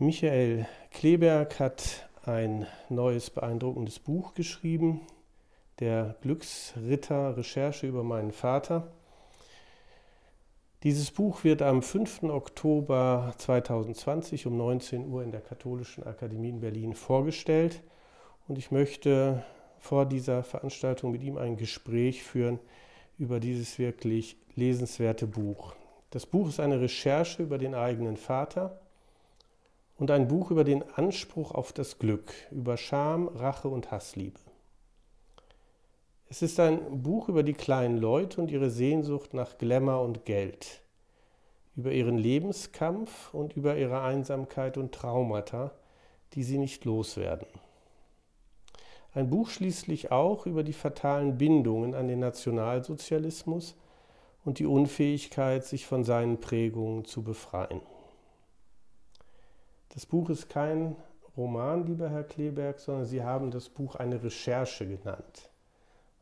Michael 0.00 0.68
Kleberg 0.92 1.58
hat 1.58 2.08
ein 2.24 2.68
neues 2.88 3.30
beeindruckendes 3.30 3.98
Buch 3.98 4.32
geschrieben, 4.34 5.00
der 5.80 6.14
Glücksritter 6.20 7.36
Recherche 7.36 7.88
über 7.88 8.04
meinen 8.04 8.30
Vater. 8.30 8.92
Dieses 10.84 11.10
Buch 11.10 11.42
wird 11.42 11.62
am 11.62 11.82
5. 11.82 12.22
Oktober 12.22 13.34
2020 13.38 14.46
um 14.46 14.56
19 14.56 15.08
Uhr 15.08 15.24
in 15.24 15.32
der 15.32 15.40
Katholischen 15.40 16.06
Akademie 16.06 16.50
in 16.50 16.60
Berlin 16.60 16.94
vorgestellt 16.94 17.82
und 18.46 18.56
ich 18.56 18.70
möchte 18.70 19.42
vor 19.80 20.06
dieser 20.06 20.44
Veranstaltung 20.44 21.10
mit 21.10 21.24
ihm 21.24 21.36
ein 21.36 21.56
Gespräch 21.56 22.22
führen 22.22 22.60
über 23.18 23.40
dieses 23.40 23.80
wirklich 23.80 24.36
lesenswerte 24.54 25.26
Buch. 25.26 25.74
Das 26.10 26.24
Buch 26.24 26.50
ist 26.50 26.60
eine 26.60 26.80
Recherche 26.80 27.42
über 27.42 27.58
den 27.58 27.74
eigenen 27.74 28.16
Vater 28.16 28.80
und 29.98 30.10
ein 30.10 30.28
Buch 30.28 30.50
über 30.50 30.64
den 30.64 30.88
Anspruch 30.94 31.52
auf 31.52 31.72
das 31.72 31.98
Glück, 31.98 32.32
über 32.50 32.76
Scham, 32.76 33.28
Rache 33.28 33.68
und 33.68 33.90
Hassliebe. 33.90 34.38
Es 36.30 36.40
ist 36.42 36.60
ein 36.60 37.02
Buch 37.02 37.28
über 37.28 37.42
die 37.42 37.54
kleinen 37.54 37.98
Leute 37.98 38.40
und 38.40 38.50
ihre 38.50 38.70
Sehnsucht 38.70 39.34
nach 39.34 39.58
Glamour 39.58 40.02
und 40.02 40.24
Geld, 40.24 40.82
über 41.74 41.90
ihren 41.90 42.16
Lebenskampf 42.16 43.34
und 43.34 43.56
über 43.56 43.76
ihre 43.76 44.02
Einsamkeit 44.02 44.76
und 44.76 44.92
Traumata, 44.92 45.72
die 46.34 46.44
sie 46.44 46.58
nicht 46.58 46.84
loswerden. 46.84 47.48
Ein 49.14 49.30
Buch 49.30 49.48
schließlich 49.48 50.12
auch 50.12 50.46
über 50.46 50.62
die 50.62 50.74
fatalen 50.74 51.38
Bindungen 51.38 51.94
an 51.94 52.08
den 52.08 52.20
Nationalsozialismus 52.20 53.74
und 54.44 54.58
die 54.58 54.66
Unfähigkeit, 54.66 55.64
sich 55.64 55.86
von 55.86 56.04
seinen 56.04 56.38
Prägungen 56.38 57.04
zu 57.04 57.22
befreien. 57.22 57.80
Das 59.94 60.06
Buch 60.06 60.30
ist 60.30 60.48
kein 60.48 60.96
Roman, 61.36 61.86
lieber 61.86 62.10
Herr 62.10 62.24
Kleberg, 62.24 62.80
sondern 62.80 63.06
Sie 63.06 63.22
haben 63.22 63.50
das 63.50 63.68
Buch 63.68 63.96
eine 63.96 64.22
Recherche 64.22 64.86
genannt. 64.86 65.50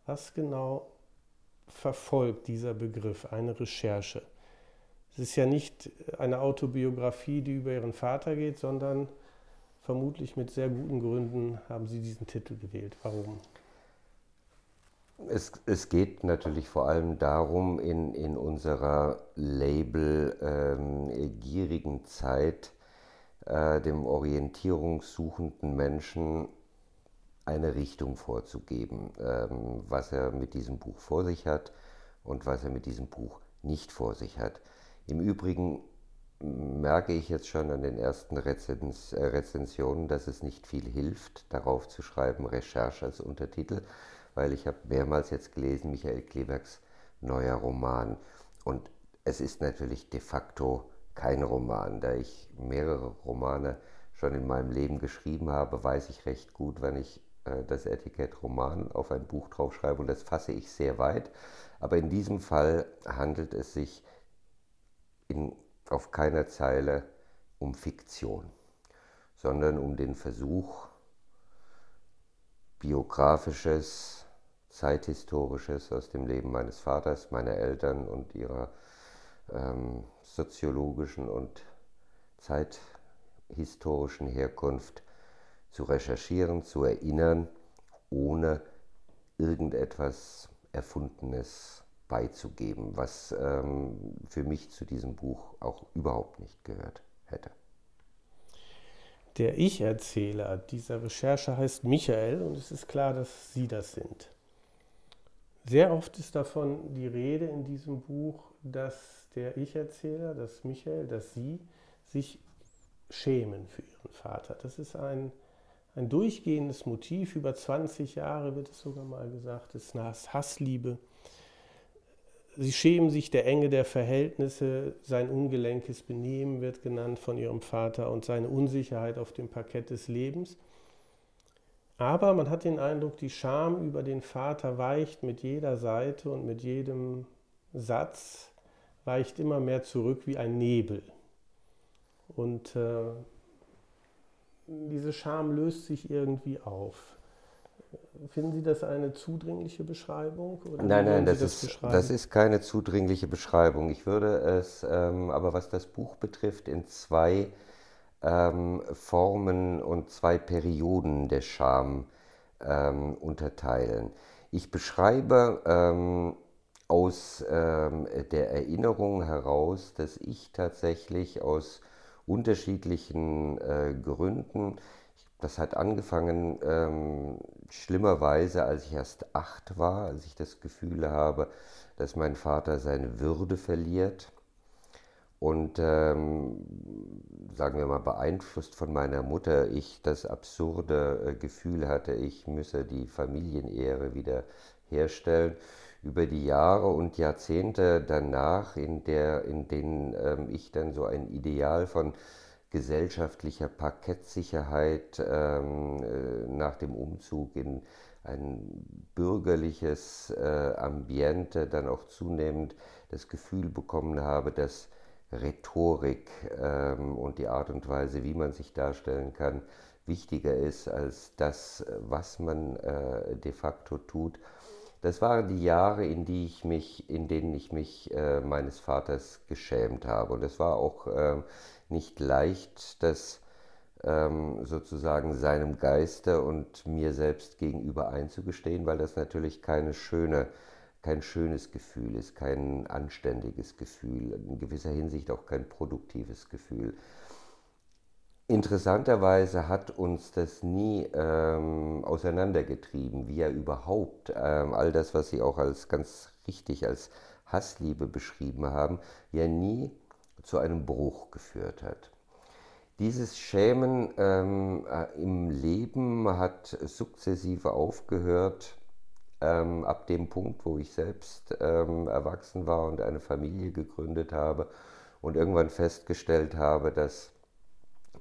Was 0.05 0.34
genau 0.34 0.86
verfolgt 1.67 2.48
dieser 2.48 2.75
Begriff, 2.75 3.33
eine 3.33 3.58
Recherche? 3.58 4.23
Es 5.12 5.19
ist 5.19 5.36
ja 5.36 5.47
nicht 5.47 5.91
eine 6.19 6.41
Autobiografie, 6.41 7.41
die 7.41 7.55
über 7.55 7.73
Ihren 7.73 7.95
Vater 7.95 8.36
geht, 8.36 8.58
sondern 8.58 9.08
vermutlich 9.83 10.36
mit 10.36 10.51
sehr 10.51 10.69
guten 10.69 11.01
Gründen 11.01 11.58
haben 11.69 11.89
Sie 11.89 12.01
diesen 12.01 12.27
Titel 12.27 12.58
gewählt. 12.58 12.97
Warum? 13.03 13.39
Es, 15.28 15.51
es 15.64 15.89
geht 15.89 16.25
natürlich 16.25 16.69
vor 16.69 16.89
allem 16.89 17.19
darum, 17.19 17.80
in, 17.80 18.14
in 18.14 18.36
unserer 18.36 19.23
labelgierigen 19.34 21.95
ähm, 21.95 22.05
Zeit 22.05 22.73
äh, 23.47 23.80
dem 23.80 24.05
orientierungssuchenden 24.05 25.75
Menschen 25.75 26.48
eine 27.44 27.75
Richtung 27.75 28.16
vorzugeben, 28.16 29.12
ähm, 29.19 29.84
was 29.89 30.12
er 30.12 30.33
mit 30.33 30.55
diesem 30.55 30.78
Buch 30.78 30.98
vor 30.98 31.25
sich 31.25 31.47
hat 31.47 31.72
und 32.24 32.44
was 32.44 32.64
er 32.64 32.70
mit 32.70 32.86
diesem 32.86 33.06
Buch 33.06 33.41
nicht 33.62 33.92
vor 33.92 34.14
sich 34.14 34.39
hat. 34.39 34.61
Im 35.06 35.20
Übrigen 35.20 35.80
merke 36.41 37.12
ich 37.12 37.28
jetzt 37.28 37.48
schon 37.48 37.70
an 37.70 37.83
den 37.83 37.97
ersten 37.98 38.36
Rezens 38.36 39.12
äh, 39.12 39.24
Rezensionen, 39.24 40.08
dass 40.08 40.27
es 40.27 40.42
nicht 40.42 40.67
viel 40.67 40.84
hilft, 40.84 41.52
darauf 41.52 41.89
zu 41.89 42.02
schreiben, 42.02 42.47
Recherche 42.47 43.06
als 43.06 43.20
Untertitel, 43.20 43.83
weil 44.34 44.52
ich 44.52 44.67
habe 44.67 44.77
mehrmals 44.89 45.30
jetzt 45.30 45.52
gelesen, 45.52 45.91
Michael 45.92 46.22
Klebergs 46.22 46.80
neuer 47.20 47.55
Roman. 47.55 48.17
Und 48.64 48.91
es 49.24 49.41
ist 49.41 49.61
natürlich 49.61 50.11
de 50.11 50.20
facto 50.20 50.91
kein 51.17 51.42
Roman. 51.42 52.00
Da 52.00 52.14
ich 52.14 52.48
mehrere 52.56 53.09
Romane 53.25 53.81
schon 54.12 54.34
in 54.34 54.47
meinem 54.47 54.70
Leben 54.70 54.98
geschrieben 54.98 55.50
habe, 55.50 55.83
weiß 55.83 56.11
ich 56.11 56.25
recht 56.27 56.55
gut, 56.55 56.81
wenn 56.81 56.95
ich 56.97 57.20
äh, 57.45 57.64
das 57.64 57.86
Etikett 57.86 58.42
Roman 58.42 58.92
auf 58.92 59.11
ein 59.11 59.27
Buch 59.27 59.48
draufschreibe 59.48 60.00
und 60.00 60.06
das 60.06 60.23
fasse 60.23 60.52
ich 60.52 60.70
sehr 60.70 60.98
weit. 60.98 61.30
Aber 61.80 61.96
in 61.96 62.08
diesem 62.08 62.40
Fall 62.40 62.86
handelt 63.05 63.52
es 63.52 63.73
sich 63.73 64.05
in, 65.29 65.55
auf 65.90 66.13
keiner 66.13 66.46
Zeile 66.46 67.02
um 67.58 67.74
Fiktion, 67.74 68.51
sondern 69.36 69.79
um 69.79 69.96
den 69.96 70.14
Versuch, 70.14 70.89
biografisches, 72.79 74.27
zeithistorisches 74.69 75.90
aus 75.92 76.11
dem 76.11 76.27
Leben 76.27 76.52
meines 76.52 76.79
Vaters, 76.79 77.30
meiner 77.30 77.52
Eltern 77.52 78.07
und 78.07 78.35
ihrer 78.35 78.70
ähm, 79.52 80.05
soziologischen 80.23 81.29
und 81.29 81.62
zeithistorischen 82.39 84.29
Herkunft 84.29 85.02
zu 85.70 85.84
recherchieren, 85.84 86.62
zu 86.62 86.84
erinnern, 86.84 87.48
ohne 88.11 88.62
irgendetwas 89.39 90.48
Erfundenes 90.73 91.83
beizugeben, 92.08 92.96
was 92.96 93.34
ähm, 93.39 94.14
für 94.29 94.45
mich 94.45 94.70
zu 94.70 94.84
diesem 94.84 95.14
Buch 95.14 95.55
auch 95.61 95.86
überhaupt 95.95 96.40
nicht 96.40 96.64
gehört 96.64 97.02
hätte. 97.27 97.51
Der 99.39 99.58
Ich-Erzähler 99.58 100.57
dieser 100.57 101.02
Recherche 101.02 101.57
heißt 101.57 101.84
Michael 101.84 102.40
und 102.40 102.57
es 102.57 102.70
ist 102.70 102.89
klar, 102.89 103.13
dass 103.13 103.52
Sie 103.52 103.68
das 103.68 103.92
sind. 103.92 104.30
Sehr 105.68 105.92
oft 105.92 106.18
ist 106.18 106.34
davon 106.34 106.95
die 106.95 107.07
Rede 107.08 107.46
in 107.46 107.64
diesem 107.64 108.01
Buch, 108.01 108.52
dass 108.63 109.26
der 109.36 109.57
Ich-Erzähler, 109.57 110.35
dass 110.35 110.64
Michael, 110.64 111.07
dass 111.07 111.35
Sie 111.35 111.61
sich 112.07 112.41
schämen 113.11 113.69
für 113.69 113.83
Ihren 113.83 114.13
Vater. 114.13 114.57
Das 114.63 114.79
ist 114.79 114.97
ein, 114.97 115.30
ein 115.95 116.08
durchgehendes 116.08 116.86
Motiv. 116.86 117.36
Über 117.36 117.55
20 117.55 118.17
Jahre 118.17 118.57
wird 118.57 118.70
es 118.70 118.80
sogar 118.80 119.05
mal 119.05 119.30
gesagt, 119.30 119.75
ist 119.75 119.95
Hassliebe. 119.95 120.98
Sie 122.58 122.73
schämen 122.73 123.11
sich 123.11 123.30
der 123.30 123.46
Enge 123.46 123.69
der 123.69 123.85
Verhältnisse, 123.85 124.95
sein 125.02 125.29
ungelenkes 125.29 126.02
Benehmen 126.02 126.63
wird 126.63 126.83
genannt 126.83 127.19
von 127.19 127.36
ihrem 127.36 127.61
Vater 127.61 128.11
und 128.11 128.25
seine 128.25 128.49
Unsicherheit 128.49 129.19
auf 129.19 129.32
dem 129.32 129.49
Parkett 129.49 129.91
des 129.91 130.08
Lebens. 130.08 130.56
Aber 131.99 132.32
man 132.32 132.49
hat 132.49 132.64
den 132.64 132.79
Eindruck, 132.79 133.19
die 133.19 133.31
Scham 133.31 133.87
über 133.87 134.02
den 134.02 134.23
Vater 134.23 134.79
weicht 134.79 135.23
mit 135.23 135.43
jeder 135.43 135.76
Seite 135.76 136.31
und 136.31 136.46
mit 136.46 136.62
jedem 136.62 137.26
Satz, 137.75 138.50
weicht 139.06 139.38
immer 139.38 139.61
mehr 139.61 139.82
zurück 139.82 140.22
wie 140.26 140.37
ein 140.37 140.58
Nebel. 140.58 141.02
Und 142.28 142.75
äh, 142.76 143.12
diese 144.67 145.12
Scham 145.12 145.55
löst 145.55 145.87
sich 145.87 146.11
irgendwie 146.11 146.61
auf. 146.61 147.16
Finden 148.28 148.52
Sie 148.52 148.62
das 148.62 148.82
eine 148.82 149.12
zudringliche 149.12 149.84
Beschreibung? 149.84 150.61
nein, 150.78 151.05
nein, 151.05 151.25
das, 151.25 151.38
das, 151.38 151.62
ist, 151.62 151.78
das 151.82 152.11
ist 152.11 152.31
keine 152.31 152.61
zudringliche 152.61 153.28
Beschreibung. 153.28 153.90
Ich 153.90 154.06
würde 154.06 154.38
es 154.38 154.84
ähm, 154.88 155.31
aber, 155.31 155.52
was 155.52 155.69
das 155.69 155.87
Buch 155.87 156.16
betrifft, 156.16 156.66
in 156.66 156.87
zwei 156.88 157.52
ähm, 158.22 158.82
Formen 158.93 159.81
und 159.82 160.11
zwei 160.11 160.37
Perioden 160.37 161.28
der 161.28 161.43
Scham 161.43 162.06
ähm, 162.61 163.14
unterteilen. 163.14 164.11
Ich 164.50 164.70
beschreibe 164.70 165.62
ähm, 165.64 166.37
aus 166.88 167.44
ähm, 167.49 168.06
der 168.31 168.50
Erinnerung 168.50 169.23
heraus, 169.25 169.94
dass 169.94 170.17
ich 170.19 170.50
tatsächlich 170.52 171.43
aus 171.43 171.81
unterschiedlichen 172.26 173.58
äh, 173.58 173.94
Gründen, 174.00 174.76
das 175.41 175.58
hat 175.58 175.76
angefangen 175.76 176.58
ähm, 176.62 177.38
schlimmerweise, 177.70 178.64
als 178.64 178.87
ich 178.87 178.94
erst 178.94 179.35
acht 179.35 179.79
war, 179.79 180.06
als 180.06 180.26
ich 180.26 180.35
das 180.35 180.61
Gefühl 180.61 181.11
habe, 181.11 181.49
dass 181.96 182.17
mein 182.17 182.37
Vater 182.37 182.79
seine 182.79 183.20
Würde 183.20 183.56
verliert 183.56 184.32
und 185.38 185.79
ähm, 185.79 186.64
sagen 187.55 187.79
wir 187.79 187.87
mal 187.87 187.99
beeinflusst 187.99 188.75
von 188.75 188.93
meiner 188.93 189.22
Mutter, 189.22 189.70
ich 189.70 190.00
das 190.02 190.25
absurde 190.25 191.26
äh, 191.26 191.34
Gefühl 191.34 191.88
hatte, 191.88 192.12
ich 192.12 192.46
müsse 192.46 192.84
die 192.84 193.06
Familienehre 193.06 194.14
wieder 194.14 194.44
herstellen. 194.88 195.56
Über 196.06 196.26
die 196.26 196.44
Jahre 196.44 196.87
und 196.87 197.19
Jahrzehnte 197.19 198.00
danach, 198.00 198.76
in, 198.76 199.03
der, 199.03 199.44
in 199.44 199.67
denen 199.67 200.14
ähm, 200.14 200.49
ich 200.50 200.70
dann 200.70 200.93
so 200.93 201.05
ein 201.05 201.26
Ideal 201.26 201.88
von 201.88 202.12
gesellschaftlicher 202.70 203.67
Parkettsicherheit 203.67 205.19
ähm, 205.19 206.05
äh, 206.05 206.47
nach 206.47 206.76
dem 206.76 206.94
Umzug 206.94 207.56
in 207.56 207.82
ein 208.23 208.85
bürgerliches 209.17 210.31
äh, 210.31 210.75
Ambiente 210.76 211.67
dann 211.67 211.88
auch 211.88 212.05
zunehmend 212.06 212.76
das 213.08 213.26
Gefühl 213.26 213.69
bekommen 213.69 214.20
habe, 214.20 214.53
dass 214.53 214.88
Rhetorik 215.32 216.31
ähm, 216.61 217.17
und 217.17 217.38
die 217.38 217.49
Art 217.49 217.69
und 217.70 217.88
Weise, 217.88 218.23
wie 218.23 218.35
man 218.35 218.53
sich 218.53 218.73
darstellen 218.73 219.32
kann, 219.32 219.61
wichtiger 220.06 220.55
ist 220.55 220.87
als 220.87 221.35
das, 221.37 221.85
was 221.99 222.38
man 222.38 222.76
äh, 222.76 223.35
de 223.37 223.50
facto 223.50 223.99
tut. 223.99 224.38
Das 225.02 225.20
waren 225.22 225.48
die 225.48 225.62
Jahre, 225.62 226.06
in, 226.06 226.25
die 226.25 226.46
ich 226.46 226.64
mich, 226.64 227.08
in 227.10 227.28
denen 227.28 227.54
ich 227.54 227.72
mich 227.72 228.10
äh, 228.12 228.40
meines 228.40 228.81
Vaters 228.81 229.40
geschämt 229.46 230.06
habe. 230.06 230.32
Und 230.32 230.43
es 230.43 230.58
war 230.58 230.76
auch 230.76 231.06
äh, 231.06 231.43
nicht 231.88 232.19
leicht, 232.19 233.02
das 233.02 233.40
ähm, 234.04 234.64
sozusagen 234.64 235.34
seinem 235.34 235.78
Geiste 235.78 236.43
und 236.43 236.87
mir 236.87 237.12
selbst 237.12 237.58
gegenüber 237.58 238.08
einzugestehen, 238.10 238.87
weil 238.87 238.98
das 238.98 239.16
natürlich 239.16 239.62
keine 239.62 239.94
schöne, 239.94 240.48
kein 241.02 241.22
schönes 241.22 241.70
Gefühl 241.70 242.16
ist, 242.16 242.34
kein 242.34 242.87
anständiges 242.87 243.76
Gefühl, 243.76 244.32
in 244.32 244.58
gewisser 244.58 244.90
Hinsicht 244.90 245.31
auch 245.31 245.46
kein 245.46 245.69
produktives 245.69 246.48
Gefühl. 246.48 246.94
Interessanterweise 248.48 249.69
hat 249.69 249.90
uns 249.90 250.31
das 250.31 250.62
nie 250.62 251.02
ähm, 251.12 252.04
auseinandergetrieben, 252.04 253.26
wie 253.26 253.40
er 253.40 253.50
überhaupt 253.50 254.32
ähm, 254.37 254.72
all 254.72 254.93
das, 254.93 255.14
was 255.14 255.31
Sie 255.31 255.43
auch 255.43 255.58
als 255.58 255.88
ganz 255.88 256.32
richtig 256.46 256.87
als 256.87 257.10
Hassliebe 257.46 258.06
beschrieben 258.06 258.66
haben, 258.66 259.00
ja 259.32 259.48
nie 259.48 259.90
zu 260.44 260.58
einem 260.58 260.87
Bruch 260.87 261.32
geführt 261.32 261.82
hat. 261.82 262.12
Dieses 263.00 263.37
Schämen 263.37 264.14
ähm, 264.16 264.87
äh, 264.88 265.20
im 265.20 265.50
Leben 265.50 266.28
hat 266.38 266.78
sukzessive 266.82 267.72
aufgehört, 267.72 268.76
ähm, 269.40 269.84
ab 269.84 270.06
dem 270.06 270.28
Punkt, 270.28 270.64
wo 270.64 270.78
ich 270.78 270.93
selbst 270.93 271.56
ähm, 271.60 272.06
erwachsen 272.06 272.66
war 272.66 272.84
und 272.84 273.00
eine 273.00 273.19
Familie 273.20 273.72
gegründet 273.72 274.32
habe 274.32 274.69
und 275.20 275.37
irgendwann 275.37 275.69
festgestellt 275.69 276.54
habe, 276.54 276.93
dass 276.93 277.32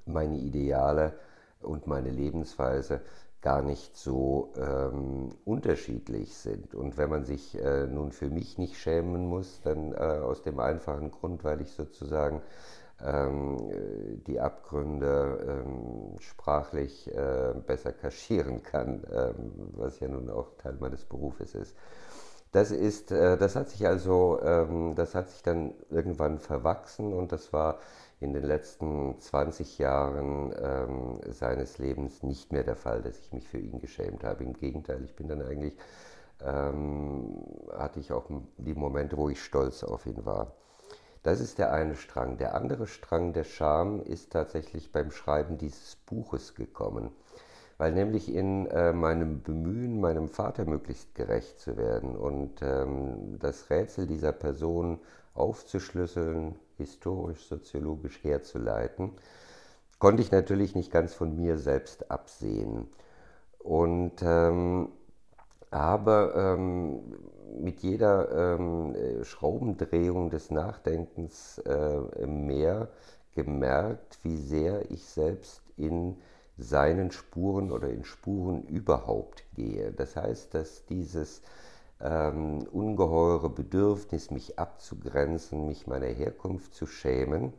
meine 0.05 0.37
Ideale 0.37 1.13
und 1.61 1.87
meine 1.87 2.09
Lebensweise 2.09 3.01
gar 3.41 3.61
nicht 3.61 3.95
so 3.95 4.53
ähm, 4.57 5.29
unterschiedlich 5.45 6.35
sind. 6.35 6.73
Und 6.73 6.97
wenn 6.97 7.11
man 7.11 7.25
sich 7.25 7.55
äh, 7.59 7.85
nun 7.85 8.11
für 8.11 8.29
mich 8.29 8.57
nicht 8.57 8.75
schämen 8.77 9.27
muss, 9.27 9.61
dann 9.61 9.93
äh, 9.93 9.97
aus 9.97 10.41
dem 10.41 10.59
einfachen 10.59 11.11
Grund, 11.11 11.43
weil 11.43 11.61
ich 11.61 11.71
sozusagen 11.71 12.41
ähm, 13.03 13.57
die 14.25 14.39
Abgründe 14.39 15.63
ähm, 15.63 16.19
sprachlich 16.19 17.13
äh, 17.13 17.53
besser 17.67 17.91
kaschieren 17.91 18.63
kann, 18.63 19.03
ähm, 19.11 19.51
was 19.73 19.99
ja 19.99 20.07
nun 20.07 20.29
auch 20.29 20.55
Teil 20.57 20.77
meines 20.79 21.05
Berufes 21.05 21.53
ist. 21.55 21.75
Das 22.51 22.71
ist, 22.71 23.11
äh, 23.11 23.37
das 23.37 23.55
hat 23.55 23.69
sich 23.69 23.85
also, 23.85 24.39
ähm, 24.41 24.95
das 24.95 25.13
hat 25.13 25.29
sich 25.29 25.43
dann 25.43 25.73
irgendwann 25.89 26.39
verwachsen 26.39 27.13
und 27.13 27.31
das 27.31 27.51
war 27.51 27.79
in 28.25 28.33
den 28.33 28.43
letzten 28.43 29.19
20 29.19 29.77
Jahren 29.77 30.53
ähm, 30.59 31.19
seines 31.31 31.77
Lebens 31.77 32.23
nicht 32.23 32.51
mehr 32.51 32.63
der 32.63 32.75
Fall, 32.75 33.01
dass 33.03 33.19
ich 33.19 33.31
mich 33.31 33.47
für 33.47 33.59
ihn 33.59 33.79
geschämt 33.79 34.23
habe. 34.23 34.43
Im 34.43 34.53
Gegenteil, 34.53 35.03
ich 35.03 35.15
bin 35.15 35.27
dann 35.27 35.43
eigentlich, 35.43 35.77
ähm, 36.43 37.43
hatte 37.71 37.99
ich 37.99 38.11
auch 38.11 38.25
die 38.57 38.73
Momente, 38.73 39.15
wo 39.15 39.29
ich 39.29 39.43
stolz 39.43 39.83
auf 39.83 40.07
ihn 40.07 40.25
war. 40.25 40.53
Das 41.21 41.39
ist 41.39 41.59
der 41.59 41.71
eine 41.71 41.95
Strang. 41.95 42.37
Der 42.37 42.55
andere 42.55 42.87
Strang 42.87 43.31
der 43.33 43.43
Scham 43.43 44.01
ist 44.01 44.31
tatsächlich 44.31 44.91
beim 44.91 45.11
Schreiben 45.11 45.57
dieses 45.59 45.95
Buches 45.95 46.55
gekommen, 46.55 47.11
weil 47.77 47.91
nämlich 47.91 48.33
in 48.33 48.65
äh, 48.67 48.91
meinem 48.91 49.43
Bemühen, 49.43 50.01
meinem 50.01 50.29
Vater 50.29 50.65
möglichst 50.65 51.13
gerecht 51.13 51.59
zu 51.59 51.77
werden 51.77 52.15
und 52.15 52.61
ähm, 52.63 53.37
das 53.39 53.69
Rätsel 53.69 54.07
dieser 54.07 54.31
Person 54.31 54.99
aufzuschlüsseln, 55.35 56.55
historisch, 56.77 57.47
soziologisch 57.47 58.23
herzuleiten, 58.23 59.11
konnte 59.99 60.21
ich 60.21 60.31
natürlich 60.31 60.75
nicht 60.75 60.91
ganz 60.91 61.13
von 61.13 61.35
mir 61.35 61.57
selbst 61.57 62.11
absehen. 62.11 62.87
Und 63.59 64.21
ähm, 64.21 64.89
aber 65.71 66.35
ähm, 66.35 66.99
mit 67.59 67.81
jeder 67.81 68.55
ähm, 68.55 68.95
Schraubendrehung 69.23 70.29
des 70.29 70.51
Nachdenkens 70.51 71.57
äh, 71.59 72.25
mehr 72.25 72.89
gemerkt, 73.33 74.19
wie 74.23 74.37
sehr 74.37 74.89
ich 74.91 75.05
selbst 75.05 75.61
in 75.77 76.15
seinen 76.57 77.11
Spuren 77.11 77.71
oder 77.71 77.89
in 77.89 78.05
Spuren 78.05 78.63
überhaupt 78.63 79.43
gehe. 79.55 79.91
Das 79.91 80.15
heißt, 80.15 80.53
dass 80.53 80.85
dieses 80.85 81.41
ähm, 82.01 82.67
ungeheure 82.71 83.49
Bedürfnis, 83.49 84.31
mich 84.31 84.59
abzugrenzen, 84.59 85.67
mich 85.67 85.87
meiner 85.87 86.07
Herkunft 86.07 86.73
zu 86.73 86.87
schämen, 86.87 87.53